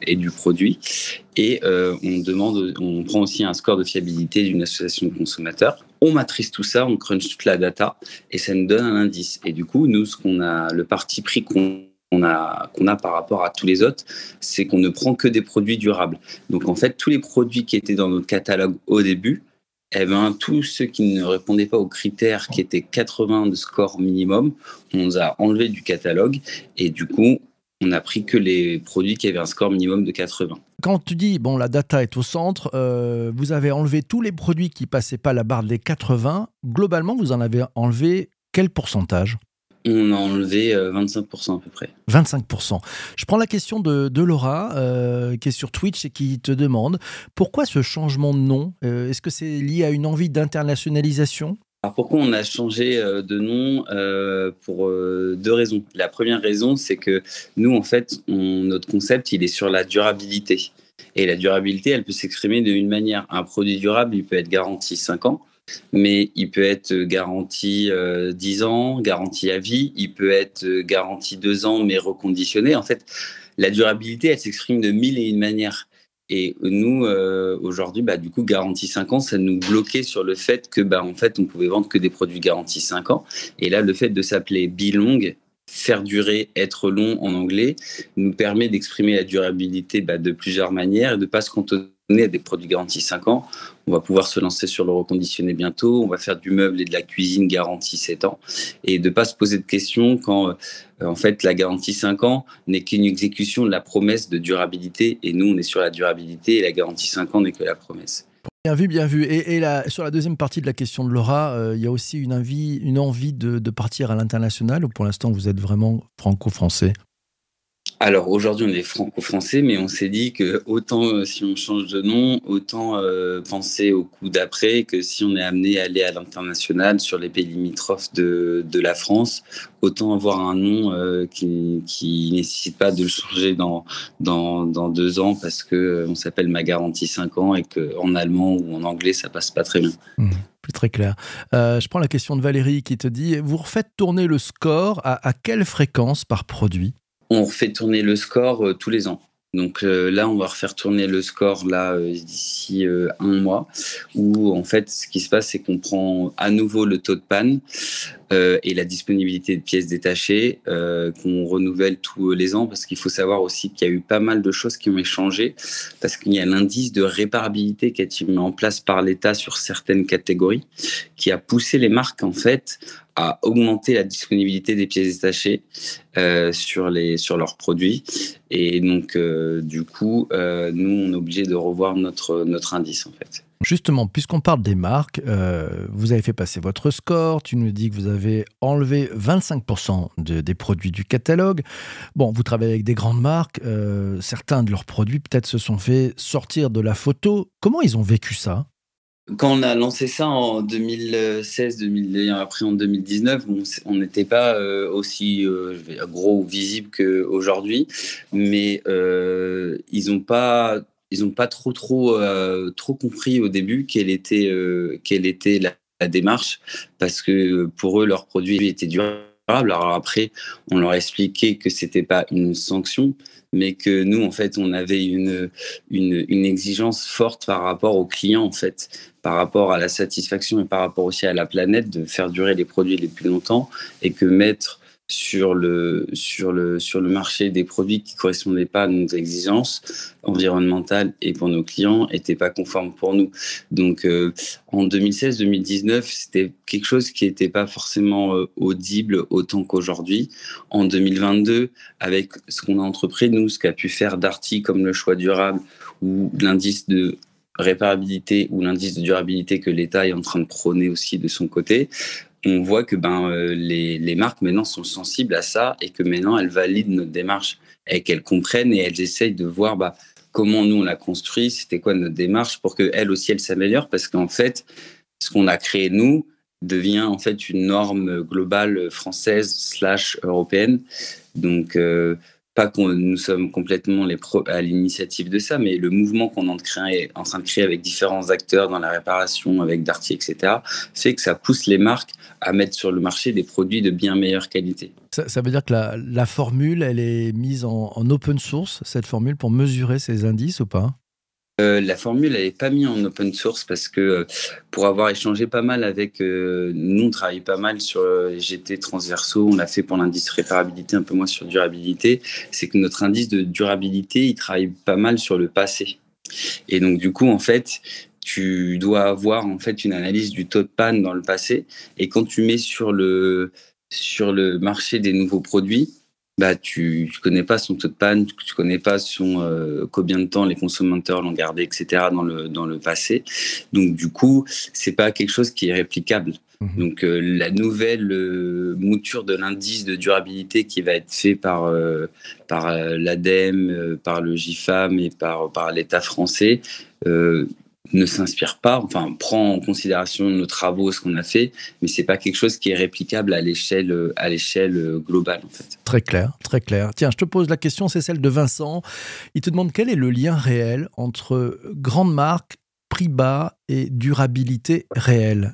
et, 0.05 0.15
du 0.17 0.31
produit. 0.31 0.79
Et 1.37 1.61
on, 1.63 2.19
demande, 2.19 2.73
on 2.81 3.03
prend 3.03 3.21
aussi 3.21 3.45
un 3.45 3.53
score 3.53 3.77
de 3.77 3.85
fiabilité 3.85 4.43
d'une 4.43 4.63
association 4.63 5.07
de 5.07 5.17
consommateurs. 5.17 5.85
On 6.01 6.11
matrice 6.11 6.51
tout 6.51 6.63
ça, 6.63 6.85
on 6.85 6.97
crunch 6.97 7.29
toute 7.29 7.45
la 7.45 7.57
data 7.57 7.95
et 8.31 8.37
ça 8.37 8.53
nous 8.53 8.67
donne 8.67 8.83
un 8.83 8.95
indice. 8.95 9.39
Et 9.45 9.53
du 9.53 9.63
coup, 9.63 9.87
nous, 9.87 10.05
ce 10.05 10.17
qu'on 10.17 10.41
a, 10.41 10.73
le 10.73 10.83
parti 10.83 11.21
pris 11.21 11.43
qu'on 11.43 11.86
qu'on 12.11 12.23
a, 12.23 12.95
par 13.01 13.13
rapport 13.13 13.43
à 13.43 13.49
tous 13.49 13.65
les 13.65 13.83
autres, 13.83 14.03
c'est 14.39 14.65
qu'on 14.65 14.79
ne 14.79 14.89
prend 14.89 15.15
que 15.15 15.27
des 15.27 15.41
produits 15.41 15.77
durables. 15.77 16.19
Donc 16.49 16.67
en 16.67 16.75
fait, 16.75 16.97
tous 16.97 17.09
les 17.09 17.19
produits 17.19 17.65
qui 17.65 17.75
étaient 17.75 17.95
dans 17.95 18.09
notre 18.09 18.27
catalogue 18.27 18.75
au 18.87 19.01
début, 19.01 19.43
eh 19.93 20.05
ben, 20.05 20.35
tous 20.37 20.63
ceux 20.63 20.85
qui 20.85 21.13
ne 21.13 21.23
répondaient 21.23 21.65
pas 21.65 21.77
aux 21.77 21.87
critères 21.87 22.47
qui 22.47 22.61
étaient 22.61 22.81
80 22.81 23.47
de 23.47 23.55
score 23.55 23.99
minimum, 23.99 24.53
on 24.93 25.05
les 25.05 25.17
a 25.17 25.35
enlevés 25.39 25.69
du 25.69 25.81
catalogue 25.81 26.39
et 26.77 26.89
du 26.89 27.07
coup, 27.07 27.39
on 27.81 27.87
n'a 27.87 28.01
pris 28.01 28.25
que 28.25 28.37
les 28.37 28.79
produits 28.79 29.15
qui 29.15 29.27
avaient 29.27 29.37
un 29.37 29.45
score 29.45 29.71
minimum 29.71 30.03
de 30.03 30.11
80. 30.11 30.55
Quand 30.81 30.99
tu 30.99 31.15
dis, 31.15 31.39
bon, 31.39 31.57
la 31.57 31.67
data 31.67 32.01
est 32.03 32.17
au 32.17 32.23
centre, 32.23 32.69
euh, 32.73 33.31
vous 33.35 33.51
avez 33.51 33.71
enlevé 33.71 34.01
tous 34.01 34.21
les 34.21 34.31
produits 34.31 34.69
qui 34.69 34.87
passaient 34.87 35.17
pas 35.17 35.33
la 35.33 35.43
barre 35.43 35.63
des 35.63 35.79
80. 35.79 36.49
Globalement, 36.65 37.15
vous 37.15 37.31
en 37.31 37.39
avez 37.39 37.63
enlevé 37.75 38.29
quel 38.51 38.69
pourcentage? 38.69 39.37
On 39.91 40.11
a 40.11 40.15
enlevé 40.15 40.73
25% 40.73 41.51
euh, 41.51 41.55
à 41.55 41.59
peu 41.59 41.69
près. 41.69 41.89
25%. 42.09 42.79
Je 43.17 43.25
prends 43.25 43.37
la 43.37 43.47
question 43.47 43.79
de, 43.79 44.21
Laura, 44.21 44.75
euh, 44.75 45.37
qui 45.37 45.49
est 45.49 45.51
sur 45.51 45.71
Twitch 45.71 46.05
et 46.05 46.09
qui 46.09 46.39
te 46.39 46.51
demande 46.51 46.99
pourquoi 47.35 47.65
ce 47.65 47.81
changement 47.81 48.33
de 48.33 48.39
nom? 48.39 48.73
Euh, 48.83 49.09
Est-ce 49.09 49.21
que 49.21 49.29
c'est 49.29 49.59
lié 49.59 49.83
à 49.83 49.89
une 49.89 50.05
envie 50.05 50.29
d'internationalisation? 50.29 51.57
Alors 51.83 51.93
pourquoi 51.93 52.19
on 52.19 52.33
a 52.33 52.43
changé 52.43 52.97
de 52.97 53.39
nom 53.39 53.85
euh, 53.91 54.51
Pour 54.65 54.89
deux 54.89 55.53
raisons. 55.53 55.83
La 55.93 56.07
première 56.07 56.41
raison, 56.41 56.75
c'est 56.75 56.97
que 56.97 57.21
nous, 57.55 57.75
en 57.75 57.83
fait, 57.83 58.21
notre 58.27 58.87
concept, 58.87 59.31
il 59.31 59.43
est 59.43 59.47
sur 59.47 59.69
la 59.69 59.83
durabilité. 59.83 60.71
Et 61.15 61.25
la 61.25 61.35
durabilité, 61.35 61.91
elle 61.91 62.03
peut 62.03 62.11
s'exprimer 62.11 62.61
d'une 62.61 62.89
manière. 62.89 63.25
Un 63.29 63.43
produit 63.43 63.77
durable, 63.77 64.15
il 64.15 64.23
peut 64.23 64.37
être 64.37 64.49
garanti 64.49 64.95
5 64.95 65.25
ans, 65.25 65.41
mais 65.93 66.31
il 66.35 66.51
peut 66.51 66.63
être 66.63 66.93
garanti 66.93 67.91
10 68.33 68.63
ans, 68.63 69.01
garanti 69.01 69.51
à 69.51 69.59
vie, 69.59 69.93
il 69.95 70.13
peut 70.13 70.31
être 70.31 70.65
garanti 70.81 71.37
2 71.37 71.65
ans, 71.65 71.83
mais 71.83 71.97
reconditionné. 71.97 72.75
En 72.75 72.83
fait, 72.83 73.05
la 73.57 73.69
durabilité, 73.69 74.29
elle 74.29 74.39
s'exprime 74.39 74.81
de 74.81 74.91
mille 74.91 75.17
et 75.17 75.27
une 75.29 75.39
manières. 75.39 75.87
Et 76.29 76.55
nous, 76.61 77.05
euh, 77.05 77.57
aujourd'hui, 77.61 78.01
bah, 78.01 78.17
du 78.17 78.29
coup, 78.29 78.43
garantie 78.43 78.87
5 78.87 79.13
ans, 79.13 79.19
ça 79.19 79.37
nous 79.37 79.59
bloquait 79.59 80.03
sur 80.03 80.23
le 80.23 80.35
fait 80.35 80.69
que, 80.69 80.81
bah, 80.81 81.03
en 81.03 81.15
fait, 81.15 81.39
on 81.39 81.45
pouvait 81.45 81.67
vendre 81.67 81.87
que 81.87 81.97
des 81.97 82.09
produits 82.09 82.39
garantis 82.39 82.81
5 82.81 83.09
ans. 83.11 83.23
Et 83.59 83.69
là, 83.69 83.81
le 83.81 83.93
fait 83.93 84.09
de 84.09 84.21
s'appeler 84.21 84.67
Bilong, 84.67 85.35
faire 85.69 86.03
durer, 86.03 86.49
être 86.55 86.91
long 86.91 87.17
en 87.21 87.33
anglais, 87.33 87.75
nous 88.17 88.33
permet 88.33 88.67
d'exprimer 88.67 89.15
la 89.15 89.23
durabilité 89.23 90.01
bah, 90.01 90.17
de 90.17 90.31
plusieurs 90.31 90.71
manières 90.71 91.13
et 91.13 91.17
de 91.17 91.21
ne 91.21 91.25
pas 91.27 91.41
se 91.41 91.49
cantonner 91.49 91.87
à 92.09 92.27
des 92.27 92.39
produits 92.39 92.67
garantis 92.67 93.01
5 93.01 93.27
ans. 93.27 93.45
On 93.85 93.91
va 93.91 93.99
pouvoir 93.99 94.27
se 94.27 94.39
lancer 94.39 94.65
sur 94.65 94.85
le 94.85 94.91
reconditionné 94.93 95.53
bientôt. 95.53 96.03
On 96.03 96.07
va 96.07 96.17
faire 96.17 96.39
du 96.39 96.51
meuble 96.51 96.79
et 96.79 96.85
de 96.85 96.93
la 96.93 97.01
cuisine 97.01 97.47
garantie 97.47 97.97
7 97.97 98.23
ans. 98.23 98.39
Et 98.85 98.97
de 98.97 99.09
ne 99.09 99.13
pas 99.13 99.25
se 99.25 99.35
poser 99.35 99.57
de 99.57 99.63
questions 99.63 100.17
quand, 100.17 100.49
euh, 100.49 100.53
en 101.05 101.15
fait, 101.15 101.43
la 101.43 101.53
garantie 101.53 101.93
5 101.93 102.23
ans 102.23 102.45
n'est 102.67 102.81
qu'une 102.81 103.03
exécution 103.03 103.65
de 103.65 103.69
la 103.69 103.81
promesse 103.81 104.29
de 104.29 104.37
durabilité. 104.37 105.19
Et 105.21 105.33
nous, 105.33 105.53
on 105.53 105.57
est 105.57 105.63
sur 105.63 105.81
la 105.81 105.89
durabilité 105.89 106.59
et 106.59 106.61
la 106.61 106.71
garantie 106.71 107.07
5 107.07 107.35
ans 107.35 107.41
n'est 107.41 107.51
que 107.51 107.65
la 107.65 107.75
promesse. 107.75 108.25
Bien 108.63 108.75
vu, 108.75 108.87
bien 108.87 109.05
vu. 109.05 109.25
Et, 109.25 109.61
sur 109.87 110.03
la 110.03 110.11
deuxième 110.11 110.37
partie 110.37 110.61
de 110.61 110.65
la 110.65 110.73
question 110.73 111.03
de 111.03 111.09
Laura, 111.09 111.51
euh, 111.51 111.75
il 111.75 111.81
y 111.81 111.87
a 111.87 111.91
aussi 111.91 112.19
une 112.19 112.33
envie, 112.33 113.33
de 113.33 113.69
partir 113.69 114.11
à 114.11 114.15
l'international 114.15 114.85
ou 114.85 114.89
pour 114.89 115.03
l'instant 115.03 115.31
vous 115.31 115.49
êtes 115.49 115.59
vraiment 115.59 116.03
franco-français? 116.17 116.93
Alors 117.99 118.29
aujourd'hui, 118.29 118.67
on 118.69 118.73
est 118.73 118.83
franco-français, 118.83 119.63
mais 119.63 119.79
on 119.79 119.87
s'est 119.87 120.09
dit 120.09 120.31
que 120.31 120.61
autant 120.67 121.03
euh, 121.03 121.25
si 121.25 121.43
on 121.43 121.55
change 121.55 121.87
de 121.87 122.03
nom, 122.03 122.39
autant 122.45 122.97
euh, 122.97 123.41
penser 123.41 123.91
au 123.91 124.03
coup 124.03 124.29
d'après 124.29 124.83
que 124.83 125.01
si 125.01 125.23
on 125.23 125.35
est 125.35 125.41
amené 125.41 125.79
à 125.79 125.85
aller 125.85 126.03
à 126.03 126.11
l'international 126.11 126.99
sur 126.99 127.17
les 127.17 127.29
pays 127.29 127.45
limitrophes 127.45 128.13
de, 128.13 128.63
de 128.69 128.79
la 128.79 128.93
France, 128.93 129.41
autant 129.81 130.13
avoir 130.13 130.39
un 130.39 130.53
nom 130.53 130.91
euh, 130.91 131.25
qui, 131.25 131.81
qui 131.87 132.31
nécessite 132.33 132.77
pas 132.77 132.91
de 132.91 133.01
le 133.01 133.09
changer 133.09 133.55
dans, 133.55 133.83
deux 134.89 135.19
ans 135.19 135.33
parce 135.33 135.63
que 135.63 136.05
on 136.07 136.13
s'appelle 136.13 136.49
ma 136.49 136.61
garantie 136.61 137.07
5 137.07 137.37
ans 137.39 137.55
et 137.55 137.63
qu'en 137.63 138.13
allemand 138.13 138.57
ou 138.57 138.75
en 138.75 138.83
anglais, 138.83 139.13
ça 139.13 139.29
passe 139.29 139.49
pas 139.49 139.63
très 139.63 139.79
bien. 139.79 139.91
Plus 140.61 140.73
très 140.73 140.89
clair. 140.89 141.15
je 141.51 141.87
prends 141.87 141.99
la 141.99 142.07
question 142.07 142.35
de 142.35 142.41
Valérie 142.41 142.83
qui 142.83 142.97
te 142.97 143.07
dit, 143.07 143.37
vous 143.39 143.57
refaites 143.57 143.89
tourner 143.97 144.27
le 144.27 144.37
score 144.37 145.01
à 145.03 145.33
quelle 145.33 145.65
fréquence 145.65 146.25
par 146.25 146.45
produit? 146.45 146.93
On 147.29 147.43
refait 147.43 147.71
tourner 147.71 148.01
le 148.01 148.15
score 148.15 148.67
euh, 148.67 148.73
tous 148.73 148.89
les 148.89 149.07
ans. 149.07 149.21
Donc 149.53 149.83
euh, 149.83 150.09
là, 150.11 150.27
on 150.29 150.35
va 150.35 150.47
refaire 150.47 150.75
tourner 150.75 151.07
le 151.07 151.21
score 151.21 151.65
là 151.65 151.93
euh, 151.93 152.11
d'ici 152.11 152.85
un 152.85 153.39
mois, 153.39 153.67
où 154.13 154.55
en 154.55 154.63
fait, 154.63 154.89
ce 154.89 155.07
qui 155.07 155.19
se 155.19 155.29
passe, 155.29 155.49
c'est 155.49 155.59
qu'on 155.59 155.77
prend 155.77 156.33
à 156.37 156.51
nouveau 156.51 156.85
le 156.85 156.99
taux 156.99 157.15
de 157.15 157.21
panne 157.27 157.59
et 158.31 158.73
la 158.73 158.83
disponibilité 158.83 159.55
de 159.55 159.61
pièces 159.61 159.87
détachées, 159.87 160.59
qu'on 160.65 161.45
renouvelle 161.45 161.97
tous 161.97 162.31
les 162.31 162.55
ans, 162.55 162.67
parce 162.67 162.85
qu'il 162.85 162.97
faut 162.97 163.09
savoir 163.09 163.41
aussi 163.41 163.69
qu'il 163.69 163.87
y 163.87 163.91
a 163.91 163.93
eu 163.93 164.01
pas 164.01 164.19
mal 164.19 164.41
de 164.41 164.51
choses 164.51 164.77
qui 164.77 164.89
ont 164.89 165.03
changé, 165.03 165.55
parce 166.01 166.17
qu'il 166.17 166.33
y 166.33 166.39
a 166.39 166.45
l'indice 166.45 166.91
de 166.91 167.03
réparabilité 167.03 167.91
qui 167.91 168.01
a 168.01 168.05
été 168.05 168.25
mis 168.25 168.37
en 168.37 168.51
place 168.51 168.79
par 168.79 169.01
l'État 169.01 169.33
sur 169.33 169.57
certaines 169.57 170.05
catégories, 170.05 170.63
qui 171.15 171.31
a 171.31 171.37
poussé 171.37 171.77
les 171.77 171.89
marques 171.89 172.23
en 172.23 172.33
fait 172.33 172.79
à 173.17 173.39
augmenter 173.41 173.95
la 173.95 174.03
disponibilité 174.03 174.75
des 174.75 174.85
pièces 174.85 175.15
détachées 175.15 175.63
euh, 176.17 176.51
sur, 176.51 176.91
les, 176.91 177.17
sur 177.17 177.35
leurs 177.35 177.57
produits. 177.57 178.03
Et 178.51 178.79
donc, 178.79 179.15
euh, 179.15 179.61
du 179.61 179.83
coup, 179.83 180.27
euh, 180.31 180.71
nous, 180.71 180.89
on 180.89 181.13
est 181.13 181.15
obligé 181.15 181.43
de 181.43 181.55
revoir 181.55 181.95
notre, 181.95 182.45
notre 182.45 182.75
indice, 182.75 183.07
en 183.07 183.11
fait. 183.11 183.43
Justement, 183.63 184.07
puisqu'on 184.07 184.39
parle 184.39 184.61
des 184.61 184.75
marques, 184.75 185.21
vous 185.89 186.11
avez 186.11 186.21
fait 186.21 186.33
passer 186.33 186.59
votre 186.59 186.91
score, 186.91 187.41
tu 187.41 187.55
nous 187.55 187.71
dis 187.71 187.89
que 187.89 187.95
vous 187.95 188.07
avez 188.07 188.45
enlevé 188.61 189.09
25% 189.15 190.09
de, 190.17 190.41
des 190.41 190.53
produits 190.53 190.91
du 190.91 191.05
catalogue. 191.05 191.61
Bon, 192.15 192.31
vous 192.31 192.43
travaillez 192.43 192.73
avec 192.73 192.83
des 192.83 192.93
grandes 192.93 193.21
marques, 193.21 193.59
certains 194.21 194.63
de 194.63 194.71
leurs 194.71 194.85
produits 194.85 195.19
peut-être 195.19 195.47
se 195.47 195.57
sont 195.57 195.77
fait 195.77 196.13
sortir 196.17 196.69
de 196.69 196.81
la 196.81 196.93
photo. 196.93 197.49
Comment 197.59 197.81
ils 197.81 197.97
ont 197.97 198.03
vécu 198.03 198.35
ça? 198.35 198.67
Quand 199.35 199.51
on 199.51 199.61
a 199.61 199.75
lancé 199.75 200.07
ça 200.07 200.25
en 200.27 200.61
2016, 200.61 201.77
2000, 201.79 202.29
après 202.29 202.63
en 202.63 202.71
2019, 202.71 203.43
on 203.85 203.95
n'était 203.95 204.23
pas 204.23 204.55
euh, 204.55 204.89
aussi 204.89 205.45
euh, 205.45 205.77
gros 206.09 206.39
ou 206.39 206.45
visible 206.45 206.89
qu'aujourd'hui, 206.95 207.87
mais 208.31 208.81
euh, 208.87 209.77
ils 209.91 210.09
n'ont 210.09 210.21
pas, 210.21 210.79
ils 211.11 211.23
ont 211.23 211.31
pas 211.31 211.47
trop 211.47 211.73
trop 211.73 212.19
trop 212.75 212.93
compris 212.93 213.39
au 213.39 213.49
début 213.49 213.85
quelle 213.85 214.09
était 214.09 214.51
quelle 215.03 215.25
était 215.25 215.59
la, 215.59 215.73
démarche, 216.07 216.59
parce 216.99 217.23
que 217.23 217.65
pour 217.65 218.01
eux 218.01 218.05
leur 218.05 218.27
produit 218.27 218.67
était 218.67 218.85
durable. 218.87 219.23
Alors 219.47 219.93
après, 219.93 220.31
on 220.69 220.77
leur 220.77 220.91
a 220.91 220.97
expliqué 220.97 221.57
que 221.57 221.69
c'était 221.69 222.03
pas 222.03 222.25
une 222.31 222.53
sanction, 222.53 223.15
mais 223.53 223.73
que 223.73 224.03
nous, 224.03 224.23
en 224.23 224.31
fait, 224.31 224.57
on 224.57 224.73
avait 224.73 225.05
une, 225.05 225.49
une, 225.89 226.25
une, 226.27 226.45
exigence 226.45 227.05
forte 227.05 227.45
par 227.45 227.63
rapport 227.63 227.95
aux 227.95 228.05
clients, 228.05 228.43
en 228.43 228.51
fait, 228.51 228.89
par 229.21 229.35
rapport 229.35 229.71
à 229.71 229.77
la 229.77 229.89
satisfaction 229.89 230.59
et 230.59 230.65
par 230.65 230.81
rapport 230.81 231.05
aussi 231.05 231.25
à 231.25 231.33
la 231.33 231.45
planète 231.45 231.89
de 231.89 232.05
faire 232.05 232.29
durer 232.29 232.55
les 232.55 232.65
produits 232.65 232.97
les 232.97 233.07
plus 233.07 233.29
longtemps 233.29 233.69
et 234.01 234.11
que 234.11 234.25
mettre 234.25 234.79
sur 235.07 235.53
le, 235.53 236.05
sur 236.11 236.51
le, 236.51 236.79
sur 236.79 236.99
le 236.99 237.09
marché 237.09 237.49
des 237.49 237.63
produits 237.63 238.01
qui 238.01 238.15
ne 238.15 238.19
correspondaient 238.19 238.65
pas 238.65 238.83
à 238.83 238.87
nos 238.87 239.07
exigences 239.07 239.81
environnementales 240.23 241.13
et 241.21 241.31
pour 241.31 241.47
nos 241.47 241.63
clients 241.63 242.07
n'étaient 242.11 242.35
pas 242.35 242.49
conformes 242.49 242.93
pour 242.93 243.13
nous. 243.13 243.31
Donc 243.71 244.05
euh, 244.05 244.33
en 244.67 244.85
2016-2019, 244.85 246.01
c'était 246.03 246.51
quelque 246.65 246.85
chose 246.85 247.11
qui 247.11 247.25
n'était 247.25 247.47
pas 247.47 247.67
forcément 247.67 248.35
euh, 248.35 248.49
audible 248.57 249.23
autant 249.29 249.63
qu'aujourd'hui. 249.63 250.29
En 250.69 250.83
2022, 250.83 251.69
avec 252.01 252.31
ce 252.49 252.61
qu'on 252.61 252.79
a 252.79 252.83
entrepris, 252.83 253.29
nous, 253.29 253.47
ce 253.47 253.59
qu'a 253.59 253.73
pu 253.73 253.87
faire 253.87 254.17
Darty 254.17 254.61
comme 254.61 254.85
le 254.85 254.91
choix 254.91 255.15
durable 255.15 255.61
ou 256.01 256.31
l'indice 256.37 256.87
de 256.87 257.17
réparabilité 257.57 258.47
ou 258.51 258.61
l'indice 258.61 258.95
de 258.95 259.01
durabilité 259.01 259.59
que 259.59 259.69
l'État 259.69 260.07
est 260.07 260.13
en 260.13 260.21
train 260.21 260.39
de 260.39 260.45
prôner 260.45 260.89
aussi 260.89 261.17
de 261.17 261.27
son 261.27 261.47
côté, 261.47 261.89
on 262.45 262.61
voit 262.61 262.83
que 262.83 262.95
ben, 262.95 263.29
euh, 263.29 263.53
les, 263.53 263.97
les, 263.97 264.15
marques 264.15 264.41
maintenant 264.41 264.63
sont 264.63 264.83
sensibles 264.83 265.35
à 265.35 265.41
ça 265.41 265.75
et 265.81 265.89
que 265.89 266.03
maintenant 266.03 266.37
elles 266.37 266.49
valident 266.49 266.89
notre 266.89 267.11
démarche 267.11 267.59
et 267.87 268.03
qu'elles 268.03 268.23
comprennent 268.23 268.73
et 268.73 268.79
elles 268.79 269.01
essayent 269.01 269.33
de 269.33 269.45
voir 269.45 269.77
bah, 269.77 269.95
comment 270.31 270.63
nous 270.63 270.77
on 270.77 270.83
l'a 270.83 270.95
construit, 270.95 271.49
c'était 271.49 271.79
quoi 271.79 271.93
notre 271.93 272.13
démarche 272.13 272.59
pour 272.59 272.75
qu'elles 272.75 273.09
aussi 273.09 273.31
elles 273.31 273.39
s'améliorent 273.39 273.89
parce 273.89 274.07
qu'en 274.07 274.27
fait, 274.27 274.65
ce 275.19 275.31
qu'on 275.31 275.47
a 275.47 275.57
créé 275.57 275.89
nous 275.89 276.27
devient 276.61 277.01
en 277.01 277.17
fait 277.17 277.49
une 277.49 277.67
norme 277.67 278.21
globale 278.21 278.89
française 278.91 279.53
slash 279.55 280.17
européenne. 280.23 280.81
Donc, 281.35 281.75
euh, 281.75 282.15
pas 282.57 282.67
qu'on 282.67 282.87
nous 282.87 283.17
sommes 283.17 283.51
complètement 283.51 284.07
à 284.47 284.61
l'initiative 284.63 285.29
de 285.29 285.37
ça, 285.37 285.59
mais 285.59 285.77
le 285.77 285.91
mouvement 285.91 286.27
qu'on 286.27 286.47
est 286.47 287.11
en 287.13 287.21
train 287.21 287.37
de 287.37 287.43
créer 287.43 287.63
avec 287.63 287.81
différents 287.81 288.31
acteurs 288.31 288.67
dans 288.67 288.79
la 288.79 288.89
réparation, 288.89 289.61
avec 289.61 289.83
Darty, 289.83 290.13
etc., 290.15 290.55
fait 290.95 291.13
que 291.13 291.21
ça 291.21 291.35
pousse 291.35 291.67
les 291.67 291.77
marques 291.77 292.13
à 292.41 292.53
mettre 292.53 292.73
sur 292.73 292.91
le 292.91 292.99
marché 292.99 293.31
des 293.31 293.43
produits 293.43 293.83
de 293.83 293.91
bien 293.91 294.15
meilleure 294.15 294.49
qualité. 294.49 294.91
Ça, 295.11 295.41
veut 295.41 295.51
dire 295.51 295.63
que 295.63 295.71
la, 295.71 296.25
formule, 296.25 296.81
elle 296.81 296.99
est 296.99 297.31
mise 297.31 297.63
en, 297.63 297.91
open 298.09 298.39
source, 298.39 298.79
cette 298.83 299.05
formule, 299.05 299.35
pour 299.35 299.51
mesurer 299.51 299.99
ces 299.99 300.25
indices 300.25 300.59
ou 300.59 300.65
pas? 300.65 300.95
Euh, 301.59 301.81
la 301.81 301.97
formule, 301.97 302.35
elle 302.35 302.43
n'est 302.43 302.51
pas 302.51 302.69
mise 302.69 302.85
en 302.85 303.03
open 303.03 303.33
source 303.33 303.63
parce 303.63 303.87
que 303.87 303.99
euh, 303.99 304.25
pour 304.69 304.85
avoir 304.85 305.09
échangé 305.09 305.47
pas 305.47 305.63
mal 305.63 305.83
avec, 305.83 306.21
euh, 306.21 306.71
nous 306.75 307.05
on 307.05 307.09
travaille 307.09 307.41
pas 307.41 307.57
mal 307.57 307.81
sur 307.81 308.03
les 308.29 308.39
GT 308.39 308.77
transversaux, 308.77 309.49
on 309.51 309.55
l'a 309.55 309.65
fait 309.65 309.81
pour 309.81 309.97
l'indice 309.97 310.29
réparabilité, 310.29 310.95
un 310.95 311.01
peu 311.01 311.15
moins 311.15 311.25
sur 311.25 311.47
durabilité, 311.47 312.21
c'est 312.51 312.67
que 312.67 312.77
notre 312.77 313.01
indice 313.01 313.27
de 313.27 313.41
durabilité, 313.41 314.27
il 314.27 314.35
travaille 314.35 314.67
pas 314.67 314.97
mal 314.97 315.17
sur 315.17 315.39
le 315.39 315.47
passé. 315.47 315.97
Et 316.69 316.79
donc 316.79 316.99
du 316.99 317.11
coup, 317.11 317.27
en 317.27 317.39
fait, 317.39 317.81
tu 318.23 318.77
dois 318.77 319.05
avoir 319.05 319.47
en 319.47 319.57
fait 319.57 319.83
une 319.83 319.93
analyse 319.93 320.29
du 320.29 320.45
taux 320.47 320.61
de 320.61 320.67
panne 320.67 321.01
dans 321.01 321.13
le 321.13 321.21
passé. 321.21 321.65
Et 321.97 322.09
quand 322.09 322.25
tu 322.25 322.43
mets 322.43 322.57
sur 322.57 322.91
le, 322.91 323.51
sur 323.89 324.33
le 324.33 324.59
marché 324.59 324.99
des 324.99 325.13
nouveaux 325.13 325.39
produits, 325.39 325.89
bah, 326.37 326.55
tu 326.55 327.09
ne 327.11 327.21
connais 327.21 327.43
pas 327.43 327.57
son 327.57 327.75
taux 327.75 327.87
de 327.87 327.93
panne, 327.93 328.25
tu 328.25 328.53
connais 328.53 328.77
pas 328.77 328.99
son 328.99 329.41
euh, 329.41 329.87
combien 329.89 330.19
de 330.19 330.25
temps 330.25 330.45
les 330.45 330.55
consommateurs 330.55 331.23
l'ont 331.23 331.31
gardé, 331.31 331.63
etc. 331.63 332.05
dans 332.11 332.21
le 332.21 332.47
dans 332.47 332.67
le 332.67 332.77
passé. 332.77 333.23
Donc 333.73 333.95
du 333.95 334.09
coup, 334.11 334.45
c'est 334.71 334.91
pas 334.91 335.11
quelque 335.11 335.31
chose 335.31 335.49
qui 335.49 335.69
est 335.69 335.73
réplicable. 335.73 336.33
Mmh 336.59 336.79
Donc 336.79 337.03
euh, 337.03 337.19
la 337.21 337.49
nouvelle 337.49 338.11
euh, 338.11 338.75
mouture 338.77 339.23
de 339.23 339.35
l'indice 339.35 339.83
de 339.83 339.95
durabilité 339.95 340.65
qui 340.65 340.81
va 340.81 340.93
être 340.93 341.11
fait 341.11 341.35
par 341.35 341.73
par 342.47 342.71
l'ADEME, 342.71 343.97
par 344.03 344.21
le 344.21 344.35
GIFAM 344.35 344.99
et 344.99 345.09
par 345.09 345.51
par 345.51 345.71
l'État 345.71 346.01
français 346.01 346.61
ne 347.93 348.05
s'inspire 348.05 348.59
pas, 348.59 348.79
enfin 348.79 349.15
prend 349.17 349.53
en 349.53 349.59
considération 349.59 350.29
nos 350.29 350.45
travaux, 350.45 350.91
ce 350.91 351.01
qu'on 351.01 351.15
a 351.15 351.23
fait, 351.23 351.51
mais 351.81 351.87
c'est 351.87 352.03
pas 352.03 352.17
quelque 352.17 352.35
chose 352.35 352.57
qui 352.57 352.71
est 352.71 352.75
réplicable 352.75 353.33
à 353.33 353.41
l'échelle 353.41 354.11
à 354.15 354.29
l'échelle 354.29 354.99
globale 354.99 355.41
en 355.45 355.49
fait. 355.49 355.77
Très 355.85 356.01
clair, 356.01 356.37
très 356.43 356.61
clair. 356.61 356.91
Tiens, 356.95 357.11
je 357.11 357.17
te 357.17 357.25
pose 357.25 357.49
la 357.49 357.57
question, 357.57 357.87
c'est 357.87 358.01
celle 358.01 358.21
de 358.21 358.29
Vincent. 358.29 358.81
Il 359.35 359.41
te 359.41 359.49
demande 359.49 359.71
quel 359.71 359.89
est 359.89 359.95
le 359.95 360.09
lien 360.09 360.35
réel 360.35 360.89
entre 360.97 361.59
grande 361.75 362.13
marque, 362.13 362.57
prix 362.89 363.07
bas 363.07 363.57
et 363.67 363.89
durabilité 363.89 364.85
réelle? 364.95 365.53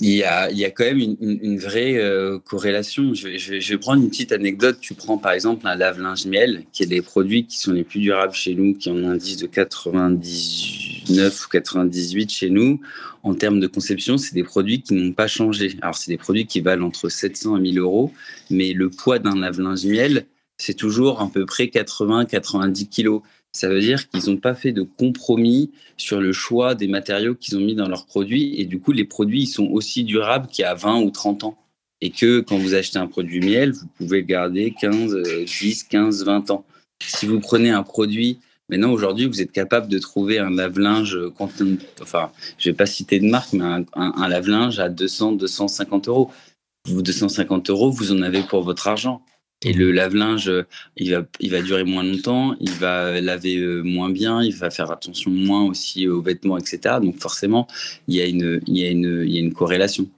Il 0.00 0.10
y, 0.10 0.24
a, 0.24 0.50
il 0.50 0.58
y 0.58 0.64
a 0.66 0.70
quand 0.70 0.84
même 0.84 0.98
une, 0.98 1.58
vraie 1.58 1.96
euh, 1.96 2.38
corrélation. 2.38 3.14
Je, 3.14 3.38
je, 3.38 3.60
je, 3.60 3.72
vais 3.72 3.78
prendre 3.78 4.02
une 4.02 4.10
petite 4.10 4.30
anecdote. 4.30 4.78
Tu 4.78 4.92
prends 4.92 5.16
par 5.16 5.32
exemple 5.32 5.66
un 5.66 5.74
lave-linge 5.74 6.26
miel, 6.26 6.64
qui 6.72 6.82
est 6.82 6.86
des 6.86 7.00
produits 7.00 7.46
qui 7.46 7.58
sont 7.58 7.72
les 7.72 7.84
plus 7.84 8.00
durables 8.00 8.34
chez 8.34 8.54
nous, 8.54 8.74
qui 8.74 8.90
ont 8.90 8.96
un 8.96 9.12
indice 9.12 9.38
de 9.38 9.46
99 11.06 11.46
ou 11.46 11.48
98 11.48 12.30
chez 12.30 12.50
nous. 12.50 12.80
En 13.22 13.34
termes 13.34 13.60
de 13.60 13.66
conception, 13.66 14.18
c'est 14.18 14.34
des 14.34 14.44
produits 14.44 14.82
qui 14.82 14.94
n'ont 14.94 15.12
pas 15.12 15.26
changé. 15.26 15.76
Alors, 15.82 15.94
c'est 15.94 16.10
des 16.10 16.16
produits 16.16 16.46
qui 16.46 16.60
valent 16.60 16.86
entre 16.86 17.08
700 17.08 17.56
et 17.56 17.60
1000 17.60 17.78
euros, 17.78 18.12
mais 18.50 18.72
le 18.72 18.90
poids 18.90 19.18
d'un 19.18 19.38
lave-linge 19.38 19.84
miel, 19.86 20.26
c'est 20.58 20.74
toujours 20.74 21.20
à 21.20 21.28
peu 21.28 21.44
près 21.46 21.66
80-90 21.66 22.88
kilos. 22.88 23.22
Ça 23.52 23.68
veut 23.68 23.80
dire 23.80 24.08
qu'ils 24.08 24.30
n'ont 24.30 24.36
pas 24.36 24.54
fait 24.54 24.72
de 24.72 24.82
compromis 24.82 25.70
sur 25.96 26.20
le 26.20 26.32
choix 26.32 26.74
des 26.74 26.88
matériaux 26.88 27.34
qu'ils 27.34 27.56
ont 27.56 27.60
mis 27.60 27.74
dans 27.74 27.88
leurs 27.88 28.06
produits. 28.06 28.60
Et 28.60 28.66
du 28.66 28.78
coup, 28.80 28.92
les 28.92 29.04
produits 29.04 29.42
ils 29.42 29.46
sont 29.46 29.66
aussi 29.66 30.04
durables 30.04 30.48
qu'il 30.48 30.62
y 30.62 30.66
a 30.66 30.74
20 30.74 31.00
ou 31.00 31.10
30 31.10 31.44
ans. 31.44 31.58
Et 32.02 32.10
que 32.10 32.40
quand 32.40 32.58
vous 32.58 32.74
achetez 32.74 32.98
un 32.98 33.06
produit 33.06 33.40
miel, 33.40 33.72
vous 33.72 33.86
pouvez 33.96 34.20
le 34.20 34.26
garder 34.26 34.74
15, 34.78 35.16
10, 35.46 35.84
15, 35.84 36.24
20 36.24 36.50
ans. 36.50 36.66
Si 37.00 37.24
vous 37.24 37.40
prenez 37.40 37.70
un 37.70 37.82
produit, 37.82 38.38
maintenant 38.68 38.90
aujourd'hui, 38.92 39.26
vous 39.26 39.40
êtes 39.40 39.52
capable 39.52 39.88
de 39.88 39.98
trouver 39.98 40.38
un 40.38 40.50
lave-linge, 40.50 41.18
enfin, 42.00 42.30
je 42.58 42.70
vais 42.70 42.76
pas 42.76 42.86
citer 42.86 43.20
de 43.20 43.26
marque, 43.26 43.52
mais 43.52 43.84
un, 43.94 44.28
lave-linge 44.28 44.78
à 44.78 44.88
200, 44.88 45.32
250 45.32 46.08
euros. 46.08 46.30
Vous, 46.86 47.02
250 47.02 47.70
euros, 47.70 47.90
vous 47.90 48.12
en 48.12 48.22
avez 48.22 48.42
pour 48.42 48.62
votre 48.62 48.86
argent. 48.86 49.22
Et 49.62 49.72
le 49.72 49.90
lave-linge, 49.90 50.52
il 50.96 51.12
va, 51.12 51.24
il 51.40 51.50
va 51.50 51.62
durer 51.62 51.84
moins 51.84 52.02
longtemps, 52.02 52.54
il 52.60 52.70
va 52.72 53.20
laver 53.20 53.56
euh, 53.56 53.82
moins 53.82 54.10
bien, 54.10 54.42
il 54.42 54.54
va 54.54 54.70
faire 54.70 54.90
attention 54.90 55.30
moins 55.30 55.64
aussi 55.64 56.06
aux 56.06 56.20
vêtements, 56.20 56.58
etc. 56.58 56.96
Donc 57.02 57.18
forcément, 57.18 57.66
il 58.06 58.16
y 58.16 58.20
a 58.20 58.26
une, 58.26 58.60
il 58.66 58.76
y 58.76 58.84
a 58.84 58.90
une, 58.90 59.24
il 59.26 59.32
y 59.32 59.38
a 59.38 59.40
une 59.40 59.54
corrélation. 59.54 60.08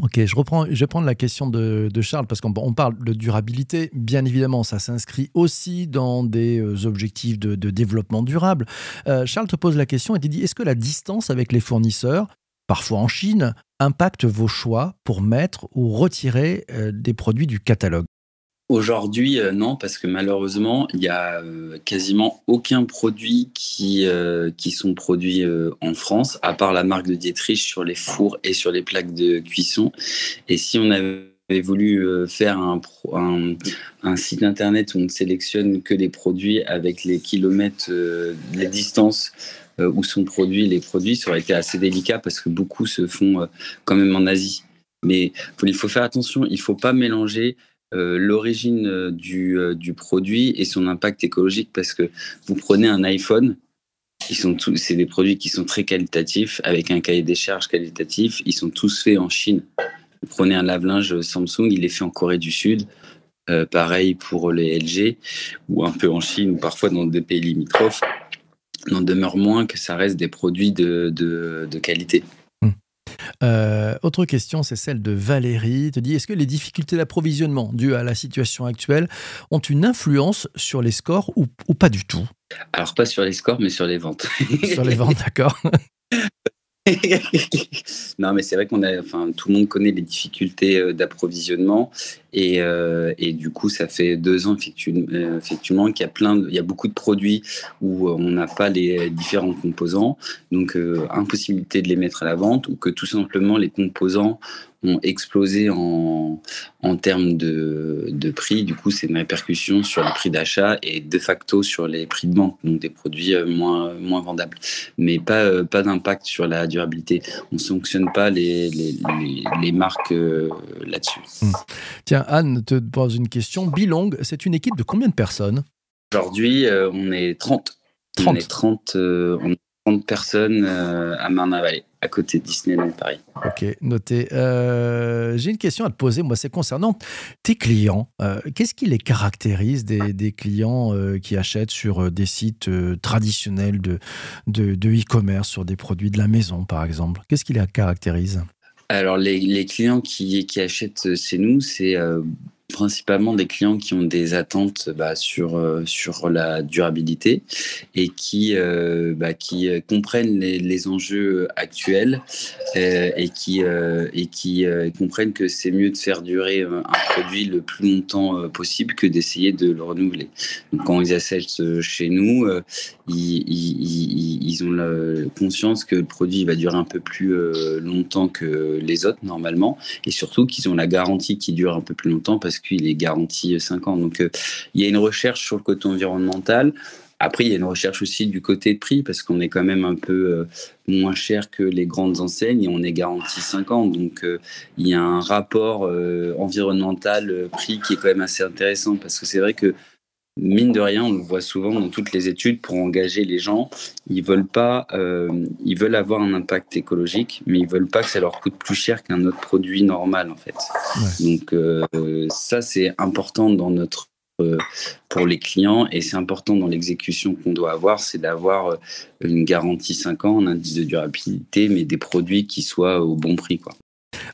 Ok, 0.00 0.24
je 0.24 0.36
reprends, 0.36 0.66
je 0.66 0.78
vais 0.78 0.86
prendre 0.86 1.06
la 1.06 1.16
question 1.16 1.48
de, 1.48 1.90
Charles 2.00 2.26
parce 2.26 2.40
qu'on 2.40 2.52
parle 2.52 2.96
de 3.04 3.12
durabilité. 3.12 3.90
Bien 3.92 4.24
évidemment, 4.24 4.62
ça 4.62 4.78
s'inscrit 4.78 5.30
aussi 5.34 5.88
dans 5.88 6.22
des 6.22 6.60
euh, 6.60 6.86
objectifs 6.86 7.38
de, 7.38 7.70
développement 7.70 8.22
durable. 8.22 8.66
Euh, 9.08 9.26
Charles 9.26 9.48
te 9.48 9.56
pose 9.56 9.76
la 9.76 9.86
question 9.86 10.14
et 10.14 10.20
te 10.20 10.28
dit 10.28 10.42
est-ce 10.42 10.54
que 10.54 10.62
la 10.62 10.76
distance 10.76 11.28
avec 11.28 11.50
les 11.50 11.60
fournisseurs, 11.60 12.28
parfois 12.68 12.98
en 12.98 13.08
Chine, 13.08 13.54
impacte 13.80 14.24
vos 14.24 14.48
choix 14.48 14.94
pour 15.02 15.22
mettre 15.22 15.66
ou 15.74 15.90
retirer 15.90 16.64
des 16.92 17.14
produits 17.14 17.46
du 17.46 17.58
catalogue? 17.58 18.04
Aujourd'hui, 18.70 19.40
euh, 19.40 19.50
non, 19.50 19.74
parce 19.74 19.98
que 19.98 20.06
malheureusement, 20.06 20.86
il 20.94 21.00
y 21.00 21.08
a 21.08 21.42
euh, 21.42 21.76
quasiment 21.84 22.40
aucun 22.46 22.84
produit 22.84 23.50
qui, 23.52 24.06
euh, 24.06 24.52
qui 24.56 24.70
sont 24.70 24.94
produits 24.94 25.42
en 25.80 25.92
France, 25.92 26.38
à 26.42 26.54
part 26.54 26.72
la 26.72 26.84
marque 26.84 27.08
de 27.08 27.16
Dietrich 27.16 27.60
sur 27.60 27.82
les 27.82 27.96
fours 27.96 28.38
et 28.44 28.52
sur 28.52 28.70
les 28.70 28.82
plaques 28.82 29.12
de 29.12 29.40
cuisson. 29.40 29.90
Et 30.48 30.56
si 30.56 30.78
on 30.78 30.92
avait 30.92 31.60
voulu 31.62 32.28
faire 32.28 32.58
un, 32.58 32.80
un, 34.04 34.16
site 34.16 34.44
internet 34.44 34.94
où 34.94 34.98
on 34.98 35.02
ne 35.02 35.08
sélectionne 35.08 35.82
que 35.82 35.94
les 35.94 36.08
produits 36.08 36.62
avec 36.62 37.02
les 37.02 37.18
kilomètres, 37.18 37.90
les 38.54 38.68
distances 38.68 39.32
où 39.78 40.04
sont 40.04 40.22
produits 40.22 40.68
les 40.68 40.78
produits, 40.78 41.16
ça 41.16 41.30
aurait 41.30 41.40
été 41.40 41.54
assez 41.54 41.78
délicat 41.78 42.20
parce 42.20 42.38
que 42.40 42.48
beaucoup 42.48 42.86
se 42.86 43.08
font 43.08 43.48
quand 43.84 43.96
même 43.96 44.14
en 44.14 44.26
Asie. 44.26 44.62
Mais 45.02 45.32
il 45.64 45.74
faut 45.74 45.88
faire 45.88 46.04
attention, 46.04 46.44
il 46.44 46.52
ne 46.52 46.58
faut 46.58 46.74
pas 46.74 46.92
mélanger 46.92 47.56
euh, 47.92 48.18
l'origine 48.18 48.86
euh, 48.86 49.10
du, 49.10 49.58
euh, 49.58 49.74
du, 49.74 49.94
produit 49.94 50.54
et 50.56 50.64
son 50.64 50.86
impact 50.86 51.24
écologique 51.24 51.70
parce 51.72 51.92
que 51.92 52.08
vous 52.46 52.54
prenez 52.54 52.86
un 52.86 53.02
iPhone, 53.02 53.56
c'est 54.20 54.94
des 54.94 55.06
produits 55.06 55.38
qui 55.38 55.48
sont 55.48 55.64
très 55.64 55.82
qualitatifs 55.82 56.60
avec 56.62 56.92
un 56.92 57.00
cahier 57.00 57.22
des 57.22 57.34
charges 57.34 57.66
qualitatif, 57.66 58.42
ils 58.46 58.52
sont 58.52 58.70
tous 58.70 59.02
faits 59.02 59.18
en 59.18 59.28
Chine. 59.28 59.62
Vous 60.22 60.28
prenez 60.28 60.54
un 60.54 60.62
lave-linge 60.62 61.20
Samsung, 61.20 61.68
il 61.68 61.84
est 61.84 61.88
fait 61.88 62.04
en 62.04 62.10
Corée 62.10 62.38
du 62.38 62.52
Sud. 62.52 62.84
pareil 63.72 64.14
pour 64.14 64.52
les 64.52 64.78
LG 64.78 65.16
ou 65.68 65.84
un 65.84 65.90
peu 65.90 66.08
en 66.08 66.20
Chine 66.20 66.50
ou 66.50 66.56
parfois 66.58 66.90
dans 66.90 67.06
des 67.06 67.22
pays 67.22 67.40
limitrophes. 67.40 68.02
N'en 68.86 69.00
demeure 69.00 69.36
moins 69.36 69.66
que 69.66 69.78
ça 69.78 69.96
reste 69.96 70.16
des 70.16 70.28
produits 70.28 70.70
de 70.70 71.78
qualité. 71.82 72.22
Euh, 73.42 73.94
autre 74.02 74.24
question, 74.24 74.62
c'est 74.62 74.76
celle 74.76 75.02
de 75.02 75.12
Valérie. 75.12 75.90
te 75.90 76.00
dit 76.00 76.14
est-ce 76.14 76.26
que 76.26 76.32
les 76.32 76.46
difficultés 76.46 76.96
d'approvisionnement 76.96 77.70
dues 77.72 77.94
à 77.94 78.02
la 78.02 78.14
situation 78.14 78.66
actuelle 78.66 79.08
ont 79.50 79.58
une 79.58 79.84
influence 79.84 80.48
sur 80.56 80.82
les 80.82 80.90
scores 80.90 81.32
ou, 81.36 81.46
ou 81.68 81.74
pas 81.74 81.88
du 81.88 82.04
tout? 82.04 82.28
Alors 82.72 82.94
pas 82.94 83.06
sur 83.06 83.22
les 83.22 83.32
scores, 83.32 83.60
mais 83.60 83.70
sur 83.70 83.86
les 83.86 83.98
ventes. 83.98 84.26
sur 84.64 84.84
les 84.84 84.94
ventes, 84.94 85.18
d'accord. 85.18 85.60
non, 88.18 88.32
mais 88.32 88.42
c'est 88.42 88.56
vrai 88.56 88.66
qu'on 88.66 88.82
a, 88.82 89.00
enfin, 89.00 89.30
tout 89.36 89.48
le 89.48 89.54
monde 89.54 89.68
connaît 89.68 89.92
les 89.92 90.02
difficultés 90.02 90.78
euh, 90.78 90.92
d'approvisionnement 90.92 91.90
et, 92.32 92.60
euh, 92.60 93.12
et, 93.18 93.32
du 93.32 93.50
coup, 93.50 93.68
ça 93.68 93.88
fait 93.88 94.16
deux 94.16 94.46
ans 94.46 94.56
euh, 94.88 95.38
effectivement 95.38 95.90
qu'il 95.92 96.04
y 96.04 96.08
a 96.08 96.12
plein, 96.12 96.36
il 96.36 96.54
y 96.54 96.58
a 96.58 96.62
beaucoup 96.62 96.88
de 96.88 96.92
produits 96.92 97.42
où 97.80 98.08
on 98.08 98.30
n'a 98.30 98.46
pas 98.46 98.68
les 98.68 99.10
différents 99.10 99.54
composants, 99.54 100.16
donc 100.52 100.76
impossibilité 101.10 101.82
de 101.82 101.88
les 101.88 101.96
mettre 101.96 102.22
à 102.22 102.26
la 102.26 102.34
vente 102.34 102.68
ou 102.68 102.76
que 102.76 102.90
tout 102.90 103.06
simplement 103.06 103.56
les 103.56 103.70
composants 103.70 104.38
ont 104.82 104.98
explosé 105.02 105.68
en, 105.68 106.40
en 106.82 106.96
termes 106.96 107.36
de, 107.36 108.06
de 108.08 108.30
prix. 108.30 108.64
Du 108.64 108.74
coup, 108.74 108.90
c'est 108.90 109.08
une 109.08 109.18
répercussion 109.18 109.82
sur 109.82 110.02
le 110.02 110.10
prix 110.14 110.30
d'achat 110.30 110.78
et 110.82 111.00
de 111.00 111.18
facto 111.18 111.62
sur 111.62 111.86
les 111.86 112.06
prix 112.06 112.28
de 112.28 112.36
vente, 112.36 112.56
donc 112.64 112.80
des 112.80 112.88
produits 112.88 113.34
euh, 113.34 113.46
moins, 113.46 113.92
moins 113.94 114.22
vendables. 114.22 114.56
Mais 114.96 115.18
pas, 115.18 115.42
euh, 115.42 115.64
pas 115.64 115.82
d'impact 115.82 116.24
sur 116.24 116.46
la 116.46 116.66
durabilité. 116.66 117.22
On 117.52 117.56
ne 117.56 117.60
sanctionne 117.60 118.10
pas 118.12 118.30
les, 118.30 118.70
les, 118.70 118.94
les, 119.60 119.72
marques 119.72 120.12
euh, 120.12 120.48
là-dessus. 120.86 121.20
Tiens, 122.04 122.19
Anne 122.28 122.64
te 122.64 122.78
pose 122.78 123.16
une 123.16 123.28
question. 123.28 123.66
Bilong, 123.66 124.10
c'est 124.22 124.46
une 124.46 124.54
équipe 124.54 124.76
de 124.76 124.82
combien 124.82 125.08
de 125.08 125.14
personnes? 125.14 125.64
Aujourd'hui, 126.12 126.66
on 126.68 127.12
est 127.12 127.38
30. 127.38 127.76
30. 128.16 128.26
On 128.26 128.36
est 128.36 128.48
30, 128.48 128.92
on 128.96 129.52
est 129.52 129.60
30 129.86 130.06
personnes 130.06 130.64
à 130.64 131.28
Marne-la-Vallée 131.28 131.84
à 132.02 132.08
côté 132.08 132.38
de 132.38 132.44
Disneyland 132.44 132.90
Paris. 132.90 133.20
Ok, 133.44 133.64
noté. 133.80 134.32
Euh, 134.32 135.36
j'ai 135.36 135.50
une 135.50 135.58
question 135.58 135.84
à 135.84 135.90
te 135.90 135.96
poser, 135.96 136.22
moi, 136.22 136.36
c'est 136.36 136.48
concernant 136.48 136.96
tes 137.42 137.56
clients. 137.56 138.08
Euh, 138.22 138.40
qu'est-ce 138.54 138.74
qui 138.74 138.86
les 138.86 138.98
caractérise 138.98 139.84
des, 139.84 140.32
clients 140.32 140.94
euh, 140.94 141.18
qui 141.18 141.36
achètent 141.36 141.70
sur 141.70 142.10
des 142.10 142.26
sites 142.26 142.70
traditionnels 143.02 143.80
de, 143.80 143.98
de, 144.46 144.88
e-commerce, 144.88 145.48
sur 145.48 145.64
des 145.64 145.76
produits 145.76 146.10
de 146.10 146.18
la 146.18 146.28
maison, 146.28 146.64
par 146.64 146.84
exemple? 146.84 147.20
Qu'est-ce 147.28 147.44
qui 147.44 147.52
les 147.52 147.66
caractérise? 147.66 148.42
Alors, 148.96 149.16
les, 149.16 149.38
les, 149.38 149.66
clients 149.66 150.00
qui, 150.00 150.46
qui 150.46 150.60
achètent 150.60 151.14
chez 151.14 151.38
nous, 151.38 151.60
c'est 151.60 151.96
principalement 152.70 153.34
des 153.34 153.46
clients 153.46 153.76
qui 153.76 153.94
ont 153.94 154.02
des 154.02 154.34
attentes 154.34 154.88
bah, 154.90 155.14
sur, 155.14 155.56
euh, 155.56 155.82
sur 155.84 156.30
la 156.30 156.62
durabilité 156.62 157.42
et 157.94 158.08
qui, 158.08 158.54
euh, 158.56 159.14
bah, 159.16 159.34
qui 159.34 159.68
euh, 159.68 159.80
comprennent 159.86 160.40
les, 160.40 160.88
enjeux 160.88 161.48
actuels 161.56 162.22
et 162.74 163.28
qui, 163.34 163.60
et 163.60 164.26
qui 164.26 164.64
comprennent 164.96 165.34
que 165.34 165.46
c'est 165.46 165.70
mieux 165.70 165.90
de 165.90 165.96
faire 165.96 166.22
durer 166.22 166.62
un 166.62 166.82
produit 167.10 167.44
le 167.44 167.60
plus 167.60 167.96
longtemps 167.96 168.48
possible 168.48 168.94
que 168.94 169.06
d'essayer 169.06 169.52
de 169.52 169.70
le 169.70 169.82
renouveler. 169.82 170.28
Donc, 170.72 170.86
quand 170.86 171.02
ils 171.02 171.12
achètent 171.12 171.80
chez 171.82 172.08
nous, 172.08 172.48
ils, 173.08 174.64
ont 174.64 174.70
la 174.70 175.28
conscience 175.38 175.84
que 175.84 175.96
le 175.96 176.04
produit 176.04 176.44
va 176.44 176.54
durer 176.54 176.76
un 176.76 176.84
peu 176.84 177.00
plus 177.00 177.34
longtemps 177.80 178.28
que 178.28 178.80
les 178.82 179.04
autres 179.04 179.18
normalement 179.22 179.76
et 180.06 180.10
surtout 180.10 180.46
qu'ils 180.46 180.68
ont 180.70 180.74
la 180.74 180.86
garantie 180.86 181.36
qui 181.36 181.52
dure 181.52 181.74
un 181.74 181.82
peu 181.82 181.94
plus 181.94 182.10
longtemps 182.10 182.38
parce 182.38 182.59
que 182.60 182.74
il 182.74 182.86
est 182.86 182.94
garanti 182.94 183.58
5 183.58 183.88
ans. 183.88 183.96
Donc, 183.96 184.20
euh, 184.20 184.30
il 184.74 184.82
y 184.82 184.84
a 184.84 184.88
une 184.88 184.96
recherche 184.96 185.44
sur 185.44 185.56
le 185.56 185.62
côté 185.62 185.88
environnemental. 185.88 186.72
Après, 187.18 187.44
il 187.44 187.50
y 187.50 187.52
a 187.52 187.56
une 187.56 187.64
recherche 187.64 188.00
aussi 188.00 188.26
du 188.26 188.40
côté 188.40 188.74
prix 188.74 189.02
parce 189.02 189.22
qu'on 189.22 189.40
est 189.40 189.50
quand 189.50 189.64
même 189.64 189.84
un 189.84 189.94
peu 189.94 190.12
euh, 190.12 190.44
moins 190.88 191.14
cher 191.14 191.50
que 191.50 191.62
les 191.62 191.84
grandes 191.84 192.20
enseignes 192.20 192.64
et 192.64 192.68
on 192.68 192.82
est 192.82 192.92
garanti 192.92 193.40
5 193.40 193.70
ans. 193.70 193.86
Donc, 193.86 194.24
euh, 194.24 194.38
il 194.78 194.88
y 194.88 194.94
a 194.94 195.02
un 195.02 195.20
rapport 195.20 195.90
environnemental 196.38 197.48
prix 197.52 197.80
qui 197.80 197.94
est 197.94 197.96
quand 197.96 198.08
même 198.08 198.22
assez 198.22 198.42
intéressant 198.42 198.96
parce 198.96 199.18
que 199.18 199.26
c'est 199.26 199.40
vrai 199.40 199.52
que 199.52 199.74
mine 200.36 200.72
de 200.72 200.80
rien, 200.80 201.04
on 201.04 201.12
le 201.12 201.22
voit 201.22 201.40
souvent 201.40 201.72
dans 201.72 201.88
toutes 201.88 202.12
les 202.12 202.28
études 202.28 202.60
pour 202.60 202.76
engager 202.76 203.24
les 203.24 203.38
gens. 203.38 203.70
Ils 204.08 204.22
veulent 204.22 204.46
pas, 204.46 204.86
euh, 204.92 205.46
ils 205.64 205.78
veulent 205.78 205.94
avoir 205.94 206.20
un 206.22 206.34
impact 206.34 206.76
écologique, 206.76 207.42
mais 207.46 207.58
ils 207.58 207.68
veulent 207.68 207.88
pas 207.88 208.02
que 208.02 208.08
ça 208.08 208.20
leur 208.20 208.40
coûte 208.40 208.56
plus 208.56 208.74
cher 208.74 209.02
qu'un 209.02 209.24
autre 209.24 209.40
produit 209.40 209.82
normal 209.82 210.30
en 210.30 210.36
fait. 210.36 210.56
Donc 211.20 211.52
euh, 211.52 212.26
ça 212.30 212.62
c'est 212.62 212.94
important 212.98 213.50
dans 213.50 213.70
notre 213.70 214.10
pour 215.08 215.26
les 215.26 215.38
clients. 215.38 215.86
Et 215.92 216.00
c'est 216.00 216.16
important 216.16 216.56
dans 216.56 216.66
l'exécution 216.66 217.34
qu'on 217.34 217.52
doit 217.52 217.72
avoir, 217.72 218.00
c'est 218.00 218.18
d'avoir 218.18 218.78
une 219.20 219.44
garantie 219.44 219.94
5 219.94 220.24
ans, 220.24 220.40
un 220.40 220.46
indice 220.46 220.74
de 220.74 220.84
durabilité, 220.84 221.68
mais 221.68 221.84
des 221.84 221.98
produits 221.98 222.46
qui 222.46 222.62
soient 222.62 223.02
au 223.02 223.16
bon 223.16 223.36
prix. 223.36 223.58
Quoi. 223.58 223.74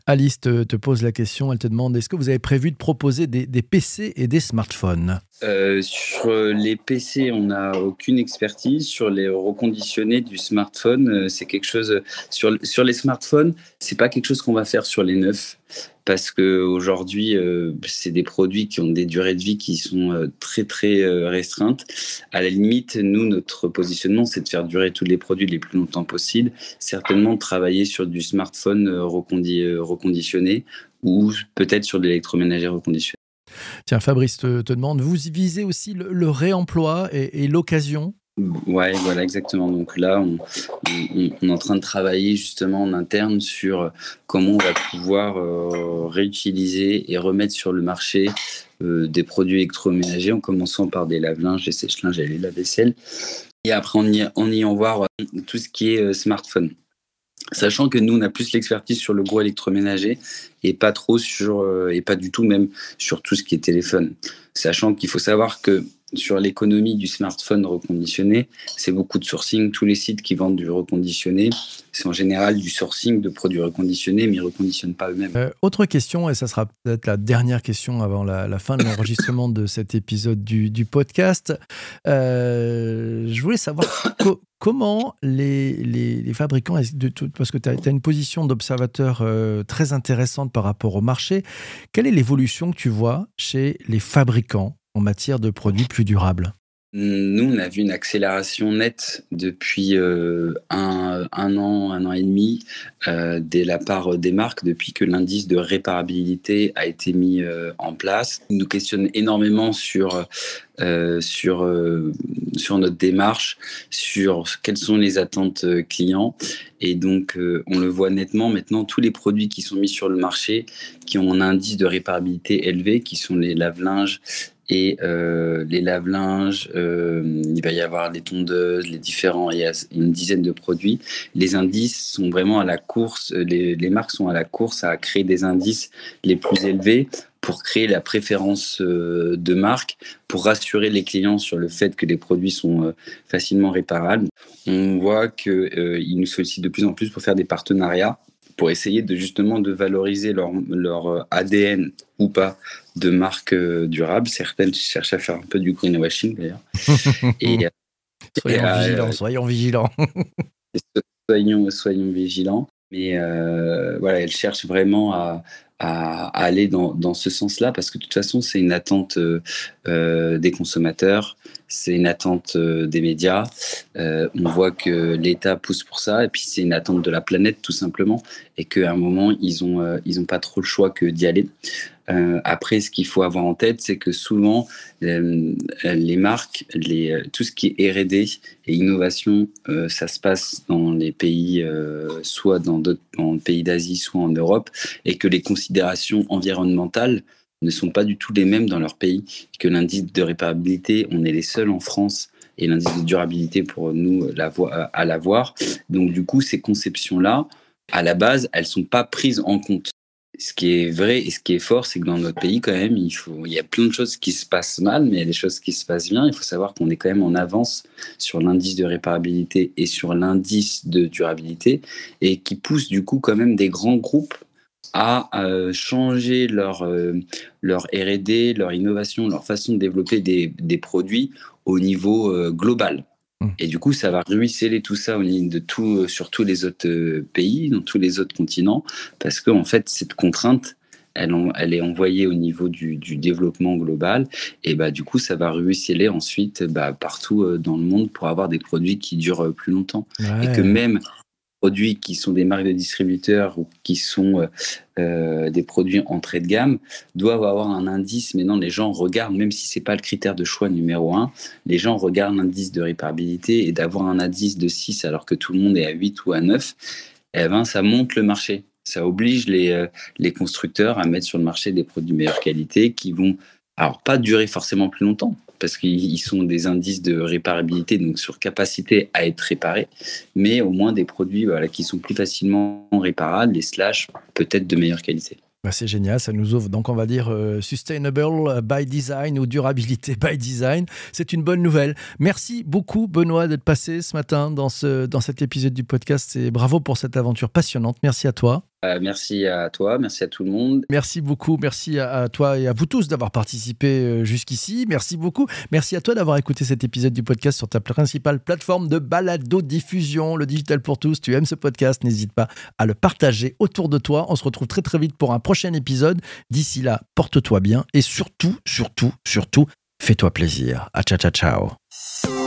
Alice 0.07 0.41
te, 0.41 0.77
pose 0.77 1.03
la 1.03 1.13
question, 1.13 1.53
elle 1.53 1.59
te 1.59 1.67
demande 1.67 1.97
est-ce 1.97 2.09
que 2.09 2.17
vous 2.17 2.29
avez 2.29 2.39
prévu 2.39 2.71
de 2.71 2.77
proposer 2.77 3.27
des, 3.27 3.63
PC 3.63 4.13
et 4.17 4.29
des 4.29 4.41
smartphones? 4.41 5.21
Euh, 5.43 5.83
Sur 5.83 6.31
les 6.31 6.77
PC, 6.77 7.31
on 7.31 7.45
n'a 7.45 7.79
aucune 7.79 8.19
expertise. 8.19 8.87
Sur 8.89 9.11
les 9.11 9.29
reconditionnés 9.29 10.23
du 10.23 10.39
smartphone, 10.39 11.09
euh, 11.09 11.29
c'est 11.29 11.47
quelque 11.47 11.67
chose. 11.67 12.01
Sur, 12.31 12.85
les 12.85 12.93
smartphones, 12.93 13.55
c'est 13.79 13.99
pas 13.99 14.09
quelque 14.09 14.27
chose 14.27 14.41
qu'on 14.41 14.55
va 14.55 14.65
faire 14.65 14.87
sur 14.87 15.03
les 15.03 15.17
neufs 15.17 15.59
parce 16.05 16.31
que 16.31 16.63
aujourd'hui, 16.63 17.37
euh, 17.37 17.73
c'est 17.87 18.13
des 18.13 18.23
produits 18.23 18.69
qui 18.69 18.81
ont 18.81 18.87
des 18.87 19.07
durées 19.07 19.35
de 19.35 19.43
vie 19.43 19.59
qui 19.59 19.77
sont 19.77 20.31
très 20.41 20.65
très 20.65 21.05
restreintes. 21.29 21.85
À 22.33 22.41
la 22.43 22.49
limite, 22.49 22.97
nous, 22.97 23.27
notre 23.27 23.69
positionnement, 23.69 24.25
c'est 24.25 24.41
de 24.41 24.49
faire 24.49 24.65
durer 24.65 24.93
tous 24.93 25.05
les 25.05 25.19
produits 25.19 25.47
les 25.47 25.59
plus 25.59 25.79
longtemps 25.79 26.05
possible. 26.05 26.53
Certainement, 26.79 27.37
travailler 27.37 27.85
sur 27.85 28.07
du 28.07 28.23
smartphone 28.23 28.89
reconditionné 28.89 30.65
ou 31.03 31.33
peut-être 31.55 31.85
sur 31.85 32.01
de 32.01 32.07
l'électroménager 32.07 32.69
reconditionné. 32.69 33.16
Tiens, 33.87 34.01
Fabrice 34.01 34.37
te, 34.37 34.63
demande, 34.63 35.01
vous 35.01 35.15
visez 35.33 35.65
aussi 35.65 35.95
le, 35.95 36.29
réemploi 36.29 37.09
et 37.13 37.47
l'occasion? 37.47 38.15
Ouais, 38.67 38.93
voilà, 38.93 39.23
exactement. 39.23 39.71
Donc 39.71 39.97
là, 39.97 40.21
on, 40.21 40.39
est 41.17 41.51
en 41.51 41.57
train 41.57 41.75
de 41.75 41.81
travailler 41.81 42.37
justement 42.37 42.83
en 42.83 42.93
interne 42.93 43.41
sur 43.41 43.93
comment 44.27 44.53
on 44.53 44.59
va 44.59 44.75
pouvoir 44.91 45.39
euh, 45.39 46.07
réutiliser 46.07 47.11
et 47.11 47.17
remettre 47.17 47.55
sur 47.55 47.73
le 47.73 47.81
marché 47.81 48.29
euh, 48.83 49.07
des 49.07 49.23
produits 49.23 49.61
électroménagers, 49.61 50.33
en 50.33 50.41
commençant 50.41 50.89
par 50.89 51.07
des 51.07 51.19
lave-linges, 51.19 51.65
des 51.65 51.73
sèche-linges 51.73 52.19
et 52.19 52.27
les 52.27 52.37
lave-vaisselle. 52.37 52.95
Et 53.65 53.73
après, 53.73 53.99
on 53.99 54.13
y, 54.13 54.29
on 54.37 54.53
y 54.53 54.67
en 54.67 54.75
voir 54.75 55.05
euh, 55.05 55.25
tout 55.47 55.57
ce 55.57 55.71
qui 55.71 55.95
est 55.95 56.13
smartphone. 56.13 56.75
Sachant 57.53 57.89
que 57.89 57.99
nous, 57.99 58.17
on 58.17 58.23
a 58.23 58.29
plus 58.29 58.53
l'expertise 58.53 58.99
sur 58.99 59.15
le 59.15 59.23
gros 59.23 59.41
électroménager 59.41 60.19
et 60.63 60.75
pas 60.75 60.93
trop 60.93 61.19
sur, 61.19 61.65
et 61.91 62.01
pas 62.01 62.17
du 62.17 62.31
tout 62.31 62.45
même 62.45 62.69
sur 62.99 63.23
tout 63.23 63.37
ce 63.37 63.43
qui 63.45 63.55
est 63.55 63.59
téléphone. 63.59 64.15
Sachant 64.53 64.95
qu'il 64.95 65.09
faut 65.09 65.19
savoir 65.19 65.61
que 65.61 65.85
sur 66.15 66.39
l'économie 66.39 66.95
du 66.95 67.07
smartphone 67.07 67.67
reconditionné, 67.67 68.49
c'est 68.77 68.93
beaucoup 68.93 69.19
de 69.19 69.25
sourcing. 69.25 69.73
Tous 69.73 69.85
les 69.85 69.97
sites 69.97 70.23
qui 70.23 70.35
vendent 70.35 70.57
du 70.57 70.71
reconditionné, 70.71 71.51
c'est 71.93 72.07
en 72.07 72.13
général 72.13 72.57
du 72.57 72.71
sourcing 72.71 73.21
de 73.21 73.29
produits 73.29 73.61
reconditionnés, 73.61 74.27
mais 74.27 74.35
ils 74.35 74.41
ne 74.41 74.45
reconditionnent 74.45 74.95
pas 74.95 75.11
eux-mêmes. 75.11 75.33
Euh, 75.35 75.51
autre 75.63 75.85
question, 75.87 76.31
et 76.31 76.35
ça 76.35 76.47
sera 76.47 76.67
peut-être 76.67 77.07
la 77.07 77.17
dernière 77.17 77.63
question 77.63 78.03
avant 78.03 78.23
la, 78.23 78.59
fin 78.59 78.77
de 78.77 78.85
l'enregistrement 78.85 79.49
de 79.49 79.67
cet 79.67 79.95
épisode 79.95 80.45
du, 80.45 80.85
podcast. 80.85 81.53
Euh, 82.07 83.27
je 83.29 83.43
voulais 83.43 83.57
savoir 83.57 83.87
comment 84.59 85.17
les, 85.23 86.23
fabricants, 86.35 86.81
parce 87.37 87.51
que 87.51 87.59
tu 87.59 87.69
as, 87.69 87.91
une 87.91 88.01
position 88.01 88.47
d'observateur 88.47 89.21
euh, 89.23 89.65
très 89.65 89.93
intéressante 89.93 90.53
par 90.53 90.65
rapport 90.65 90.95
au 90.95 91.01
marché, 91.01 91.43
quelle 91.93 92.07
est 92.07 92.13
l'évolution 92.13 92.71
que 92.71 92.77
tu 92.77 92.89
vois 92.89 93.27
chez 93.37 93.79
les 93.89 94.01
fabricants 94.01 94.77
en 94.97 95.01
matière 95.01 95.39
de 95.39 95.51
produits 95.51 95.85
plus 95.85 96.05
durables 96.05 96.55
nous, 96.99 97.53
on 97.53 97.59
a 97.59 97.69
vu 97.69 97.83
une 97.83 97.91
accélération 97.91 98.73
nette 98.73 99.27
depuis 99.31 99.99
euh, 99.99 100.55
un, 100.71 101.27
an, 101.35 101.93
un 101.93 102.05
an 102.07 102.13
et 102.13 102.23
demi, 102.23 102.65
euh, 103.07 103.39
dès 103.43 103.65
la 103.65 103.77
part 103.77 104.17
des 104.17 104.33
marques, 104.33 104.65
depuis 104.65 104.95
que 104.95 105.05
l'indice 105.05 105.47
de 105.47 105.59
réparabilité 105.59 106.73
a 106.75 106.87
été 106.87 107.13
mis 107.13 107.43
euh, 107.43 107.73
en 107.77 107.93
place. 107.93 108.41
Il 108.49 108.57
nous 108.57 108.67
questionne 108.67 109.11
énormément 109.13 109.75
sur, 109.75 110.27
sur, 111.21 111.71
sur 112.57 112.79
notre 112.79 112.97
démarche, 112.97 113.59
sur 113.91 114.45
quelles 114.63 114.79
sont 114.79 114.97
les 114.97 115.19
attentes 115.19 115.67
clients. 115.89 116.35
Et 116.81 116.95
donc, 116.95 117.37
on 117.67 117.79
le 117.79 117.89
voit 117.89 118.11
nettement 118.11 118.49
maintenant, 118.49 118.85
tous 118.85 119.01
les 119.03 119.11
produits 119.11 119.49
qui 119.49 119.61
sont 119.61 119.77
mis 119.77 119.89
sur 119.89 120.09
le 120.09 120.17
marché, 120.17 120.65
qui 121.05 121.19
ont 121.19 121.33
un 121.33 121.41
indice 121.41 121.77
de 121.77 121.87
réparabilité 121.87 122.69
élevé, 122.69 123.01
qui 123.01 123.17
sont 123.17 123.37
les 123.37 123.55
lave-linges, 123.55 124.21
et 124.69 124.97
euh, 125.03 125.65
les 125.69 125.81
lave-linges, 125.81 126.71
euh, 126.75 127.43
il 127.45 127.63
va 127.63 127.71
y 127.73 127.81
avoir 127.81 128.11
les 128.11 128.21
tondeuses, 128.21 128.89
les 128.89 128.99
différents, 128.99 129.51
il 129.51 129.59
y 129.59 129.65
a 129.65 129.73
une 129.93 130.13
dizaine 130.13 130.43
de 130.43 130.53
produits. 130.53 130.99
Les 131.35 131.55
indices 131.55 132.11
sont 132.11 132.31
vraiment 132.31 132.61
à 132.61 132.65
la 132.65 132.79
course, 132.79 133.33
les, 133.33 133.77
les 133.77 133.91
marques 133.91 134.11
sont 134.11 134.29
à 134.29 134.33
la 134.33 134.45
course 134.45 134.85
à 134.85 134.97
créer 134.97 135.25
des 135.25 135.45
indices 135.45 135.91
les 136.25 136.37
plus 136.37 136.65
élevés 136.65 137.09
pour 137.41 137.63
créer 137.63 137.87
la 137.87 138.01
préférence 138.01 138.81
euh, 138.81 139.37
de 139.37 139.55
marque, 139.55 139.99
pour 140.27 140.45
rassurer 140.45 140.91
les 140.91 141.05
clients 141.05 141.39
sur 141.39 141.59
le 141.59 141.69
fait 141.69 141.95
que 141.95 142.05
les 142.05 142.17
produits 142.17 142.51
sont 142.51 142.93
facilement 143.29 143.71
réparables. 143.71 144.27
On 144.67 144.99
voit 144.99 145.29
qu'ils 145.29 146.19
nous 146.19 146.27
sollicitent 146.27 146.65
de 146.65 146.69
plus 146.69 146.85
en 146.85 146.93
plus 146.93 147.09
pour 147.11 147.23
faire 147.23 147.37
des 147.37 147.45
partenariats 147.45 148.19
pour 148.57 148.71
essayer 148.71 149.03
de 149.03 149.15
justement 149.15 149.61
de 149.61 149.73
valoriser 149.73 150.33
leur, 150.33 150.51
leur 150.69 151.27
ADN 151.31 151.93
ou 152.19 152.29
pas 152.29 152.59
de 152.97 153.11
marques 153.11 153.53
euh, 153.53 153.87
durables. 153.87 154.29
Certaines 154.29 154.75
cherchent 154.75 155.13
à 155.13 155.19
faire 155.19 155.37
un 155.37 155.47
peu 155.49 155.59
du 155.59 155.73
greenwashing 155.73 156.35
d'ailleurs. 156.35 156.61
et, 157.41 157.69
soyons, 158.39 158.65
euh, 158.65 158.79
vigilants, 158.79 159.13
soyons 159.13 159.45
vigilants, 159.45 159.91
soyons 161.29 161.71
soyons, 161.71 162.13
vigilants. 162.13 162.69
Mais 162.91 163.19
euh, 163.19 163.99
voilà, 163.99 164.21
elles 164.21 164.31
cherchent 164.31 164.65
vraiment 164.65 165.13
à, 165.13 165.43
à, 165.79 166.29
aller 166.29 166.69
dans, 166.69 166.95
dans 166.95 167.15
ce 167.15 167.31
sens-là 167.31 167.73
parce 167.73 167.91
que 167.91 167.99
de 167.99 168.05
toute 168.05 168.15
façon, 168.15 168.41
c'est 168.41 168.61
une 168.61 168.73
attente 168.73 169.19
des 169.87 170.51
consommateurs, 170.57 171.37
c'est 171.69 171.95
une 171.95 172.07
attente 172.07 172.57
des 172.57 173.01
médias. 173.01 173.45
on 173.97 174.49
voit 174.49 174.71
que 174.71 175.15
l'État 175.17 175.57
pousse 175.57 175.85
pour 175.85 175.99
ça 176.01 176.25
et 176.25 176.29
puis 176.29 176.43
c'est 176.47 176.63
une 176.63 176.73
attente 176.73 177.03
de 177.03 177.11
la 177.11 177.21
planète 177.21 177.59
tout 177.63 177.73
simplement 177.73 178.23
et 178.57 178.65
qu'à 178.65 178.93
un 178.93 178.97
moment, 178.97 179.33
ils 179.41 179.65
n'ont 179.65 179.81
ont 179.81 180.25
pas 180.25 180.39
trop 180.39 180.61
le 180.61 180.67
choix 180.67 180.91
que 180.91 181.07
d'y 181.07 181.27
aller. 181.27 181.49
Euh, 182.09 182.41
après, 182.45 182.81
ce 182.81 182.91
qu'il 182.91 183.07
faut 183.07 183.23
avoir 183.23 183.45
en 183.45 183.55
tête, 183.55 183.81
c'est 183.81 183.97
que 183.97 184.13
souvent, 184.13 184.67
euh, 185.03 185.55
les 185.85 186.17
marques, 186.17 186.65
les, 186.75 187.23
tout 187.33 187.45
ce 187.45 187.53
qui 187.53 187.75
est 187.79 187.91
R&D 187.91 188.27
et 188.67 188.75
innovation, 188.75 189.49
euh, 189.69 189.89
ça 189.89 190.07
se 190.09 190.21
passe 190.21 190.65
dans 190.69 190.93
les 190.93 191.13
pays, 191.13 191.65
soit 192.23 192.59
dans 192.59 192.83
pays 193.45 193.63
d'Asie, 193.63 193.97
soit 193.97 194.21
en 194.21 194.29
Europe, 194.29 194.71
et 195.05 195.17
que 195.17 195.29
les 195.29 195.43
considérations 195.43 196.25
environnementales 196.29 197.23
ne 197.63 197.71
sont 197.71 197.91
pas 197.91 198.05
du 198.05 198.17
tout 198.17 198.33
les 198.33 198.45
mêmes 198.45 198.69
dans 198.69 198.79
leur 198.79 198.97
pays. 198.97 199.25
Que 199.59 199.69
l'indice 199.69 200.05
de 200.13 200.23
réparabilité, 200.23 201.07
on 201.11 201.25
est 201.25 201.33
les 201.33 201.43
seuls 201.43 201.71
en 201.71 201.81
France 201.81 202.29
et 202.59 202.67
l'indice 202.67 202.97
de 202.97 203.05
durabilité 203.05 203.63
pour 203.63 203.93
nous 203.93 204.29
à 204.93 205.05
l'avoir. 205.05 205.55
Donc 205.91 206.13
du 206.13 206.25
coup, 206.25 206.41
ces 206.41 206.61
conceptions-là, 206.61 207.47
à 207.93 208.03
la 208.03 208.15
base, 208.15 208.49
elles 208.53 208.67
sont 208.67 208.85
pas 208.85 209.05
prises 209.05 209.41
en 209.41 209.59
compte 209.59 209.91
ce 210.39 210.53
qui 210.53 210.73
est 210.73 210.91
vrai 210.91 211.21
et 211.21 211.31
ce 211.31 211.41
qui 211.41 211.55
est 211.55 211.59
fort, 211.59 211.87
c'est 211.87 212.01
que 212.01 212.05
dans 212.05 212.19
notre 212.19 212.41
pays, 212.41 212.61
quand 212.61 212.73
même, 212.73 212.97
il, 212.97 213.11
il 213.47 213.53
y 213.53 213.59
a 213.59 213.63
plein 213.63 213.87
de 213.87 213.93
choses 213.93 214.17
qui 214.17 214.33
se 214.33 214.45
passent 214.45 214.81
mal, 214.81 215.05
mais 215.05 215.17
il 215.17 215.19
y 215.19 215.23
a 215.23 215.27
des 215.27 215.33
choses 215.33 215.61
qui 215.61 215.73
se 215.73 215.85
passent 215.87 216.11
bien. 216.11 216.27
Il 216.27 216.35
faut 216.35 216.43
savoir 216.43 216.75
qu'on 216.75 216.91
est 216.91 216.97
quand 216.97 217.09
même 217.09 217.23
en 217.23 217.35
avance 217.35 217.85
sur 218.19 218.41
l'indice 218.41 218.77
de 218.77 218.85
réparabilité 218.85 219.73
et 219.77 219.87
sur 219.87 220.15
l'indice 220.15 220.87
de 220.87 221.07
durabilité, 221.07 221.81
et 222.21 222.39
qui 222.39 222.57
pousse 222.57 222.89
du 222.89 223.05
coup 223.05 223.19
quand 223.19 223.37
même 223.37 223.57
des 223.57 223.69
grands 223.69 223.97
groupes 223.97 224.35
à 224.93 225.29
euh, 225.35 225.73
changer 225.73 226.47
leur, 226.47 226.83
euh, 226.83 227.15
leur 227.63 227.87
RD, 227.95 228.57
leur 228.57 228.73
innovation, 228.73 229.29
leur 229.29 229.45
façon 229.45 229.75
de 229.75 229.79
développer 229.79 230.21
des, 230.21 230.53
des 230.59 230.79
produits 230.79 231.31
au 231.65 231.79
niveau 231.79 232.33
euh, 232.33 232.51
global. 232.51 233.05
Mmh. 233.41 233.49
Et 233.59 233.67
du 233.67 233.79
coup, 233.79 233.93
ça 233.93 234.11
va 234.11 234.23
ruisseler 234.27 234.81
tout 234.81 234.97
ça 234.97 235.19
de 235.19 235.59
tout, 235.59 236.09
sur 236.09 236.31
tous 236.31 236.45
les 236.45 236.65
autres 236.65 237.21
pays, 237.33 237.71
dans 237.71 237.83
tous 237.83 237.99
les 237.99 238.19
autres 238.21 238.35
continents, 238.35 238.85
parce 239.19 239.41
qu'en 239.41 239.59
en 239.59 239.65
fait, 239.65 239.89
cette 239.89 240.15
contrainte, 240.15 240.77
elle, 241.15 241.35
elle, 241.55 241.73
est 241.73 241.81
envoyée 241.81 242.27
au 242.27 242.35
niveau 242.35 242.69
du, 242.69 242.97
développement 242.97 243.77
global, 243.77 244.27
et 244.65 244.75
bah, 244.75 244.91
du 244.91 245.03
coup, 245.03 245.19
ça 245.19 245.35
va 245.37 245.51
ruisseler 245.51 246.09
ensuite 246.09 246.63
bah, 246.65 246.93
partout 246.93 247.59
dans 247.59 247.77
le 247.77 247.85
monde 247.85 248.11
pour 248.11 248.29
avoir 248.29 248.49
des 248.49 248.59
produits 248.59 248.99
qui 248.99 249.17
durent 249.17 249.53
plus 249.55 249.73
longtemps. 249.73 250.07
Et 250.21 250.53
que 250.55 250.61
même 250.61 251.01
produits 251.67 251.97
qui 251.97 252.15
sont 252.15 252.31
des 252.31 252.45
marques 252.45 252.63
de 252.63 252.71
distributeurs 252.71 253.59
ou 253.59 253.67
qui 253.83 253.97
sont 253.97 254.39
euh, 254.41 254.47
euh, 255.01 255.51
des 255.51 255.65
produits 255.65 256.01
entrée 256.07 256.39
de 256.39 256.47
gamme 256.47 256.79
doivent 257.17 257.43
avoir 257.43 257.71
un 257.73 257.89
indice. 257.89 258.35
Maintenant, 258.35 258.57
les 258.57 258.71
gens 258.71 258.93
regardent, 258.93 259.35
même 259.35 259.51
si 259.51 259.67
c'est 259.67 259.81
pas 259.81 259.97
le 259.97 260.01
critère 260.01 260.37
de 260.37 260.45
choix 260.45 260.69
numéro 260.69 261.17
un, 261.17 261.33
les 261.67 261.77
gens 261.77 261.97
regardent 261.97 262.37
l'indice 262.37 262.71
de 262.71 262.83
réparabilité 262.83 263.67
et 263.67 263.73
d'avoir 263.73 264.07
un 264.07 264.21
indice 264.21 264.59
de 264.59 264.69
6 264.69 265.05
alors 265.05 265.27
que 265.27 265.35
tout 265.35 265.53
le 265.55 265.59
monde 265.59 265.77
est 265.77 265.87
à 265.87 265.91
8 265.91 266.25
ou 266.27 266.35
à 266.35 266.41
9, 266.41 266.77
eh 267.35 267.49
ben, 267.49 267.65
ça 267.65 267.83
monte 267.83 268.15
le 268.15 268.23
marché. 268.23 268.63
Ça 268.85 269.05
oblige 269.05 269.49
les, 269.49 269.73
euh, 269.73 269.89
les 270.19 270.33
constructeurs 270.33 271.01
à 271.01 271.05
mettre 271.05 271.27
sur 271.27 271.39
le 271.39 271.43
marché 271.45 271.73
des 271.73 271.83
produits 271.83 272.13
de 272.13 272.17
meilleure 272.17 272.39
qualité 272.39 272.93
qui 272.93 273.11
vont 273.11 273.37
alors 273.77 274.01
pas 274.03 274.19
durer 274.19 274.47
forcément 274.47 274.89
plus 274.89 275.05
longtemps, 275.05 275.35
parce 275.59 275.77
qu'ils 275.77 276.19
sont 276.19 276.43
des 276.43 276.67
indices 276.67 277.03
de 277.03 277.19
réparabilité, 277.19 277.99
donc 277.99 278.19
sur 278.19 278.39
capacité 278.39 279.11
à 279.15 279.27
être 279.27 279.41
réparés, 279.41 279.89
mais 280.35 280.61
au 280.61 280.71
moins 280.71 280.93
des 280.93 281.05
produits 281.05 281.47
voilà, 281.47 281.69
qui 281.69 281.85
sont 281.85 281.99
plus 281.99 282.15
facilement 282.15 282.89
réparables 282.93 283.57
et 283.57 283.63
slash 283.63 284.09
peut-être 284.35 284.67
de 284.67 284.77
meilleure 284.77 285.03
qualité. 285.03 285.39
Bah, 285.67 285.73
c'est 285.73 285.89
génial, 285.89 286.21
ça 286.21 286.33
nous 286.33 286.55
ouvre. 286.55 286.69
Donc 286.69 286.89
on 286.89 286.95
va 286.95 287.07
dire 287.07 287.29
euh, 287.29 287.61
sustainable 287.61 288.63
by 288.63 288.87
design 288.87 289.37
ou 289.37 289.47
durabilité 289.47 290.15
by 290.21 290.39
design. 290.39 290.87
C'est 291.11 291.33
une 291.33 291.43
bonne 291.43 291.61
nouvelle. 291.61 291.97
Merci 292.21 292.63
beaucoup 292.63 293.09
Benoît 293.09 293.49
d'être 293.49 293.65
passé 293.65 294.01
ce 294.01 294.15
matin 294.15 294.53
dans, 294.53 294.69
ce, 294.69 295.07
dans 295.07 295.21
cet 295.21 295.43
épisode 295.43 295.75
du 295.75 295.83
podcast 295.83 296.37
et 296.37 296.53
bravo 296.53 296.79
pour 296.79 296.97
cette 296.99 297.17
aventure 297.17 297.51
passionnante. 297.51 297.97
Merci 298.05 298.29
à 298.29 298.33
toi. 298.33 298.63
Euh, 298.85 298.99
merci 299.01 299.47
à 299.47 299.71
toi, 299.71 299.99
merci 299.99 300.25
à 300.25 300.29
tout 300.29 300.45
le 300.45 300.51
monde. 300.51 300.85
Merci 300.91 301.21
beaucoup, 301.21 301.59
merci 301.61 301.99
à, 301.99 302.29
toi 302.29 302.59
et 302.59 302.67
à 302.67 302.73
vous 302.73 302.87
tous 302.87 303.09
d'avoir 303.09 303.31
participé 303.31 303.87
euh, 303.87 304.25
jusqu'ici. 304.25 304.85
Merci 304.89 305.17
beaucoup. 305.17 305.47
Merci 305.73 305.97
à 305.97 306.01
toi 306.01 306.15
d'avoir 306.15 306.37
écouté 306.37 306.65
cet 306.65 306.85
épisode 306.85 307.13
du 307.13 307.23
podcast 307.23 307.57
sur 307.57 307.69
ta 307.69 307.81
principale 307.81 308.39
plateforme 308.39 308.89
de 308.89 308.99
balado 308.99 309.63
diffusion, 309.63 310.37
le 310.37 310.47
digital 310.47 310.83
pour 310.83 310.99
tous. 310.99 311.21
Tu 311.21 311.35
aimes 311.35 311.47
ce 311.47 311.55
podcast, 311.55 312.05
n'hésite 312.05 312.33
pas 312.33 312.49
à 312.79 312.87
le 312.87 312.95
partager 312.95 313.57
autour 313.59 313.89
de 313.89 313.99
toi. 313.99 314.27
On 314.29 314.37
se 314.37 314.45
retrouve 314.45 314.69
très 314.69 314.83
très 314.83 314.99
vite 314.99 315.17
pour 315.17 315.33
un 315.33 315.41
prochain 315.41 315.73
épisode. 315.73 316.21
D'ici 316.51 316.83
là, 316.83 317.01
porte-toi 317.15 317.61
bien 317.61 317.85
et 317.95 318.03
surtout, 318.03 318.57
surtout, 318.67 319.13
surtout, 319.27 319.67
fais-toi 320.01 320.33
plaisir. 320.33 320.91
À 320.93 321.03
ciao 321.03 321.19
ciao 321.19 321.31
ciao. 321.31 322.46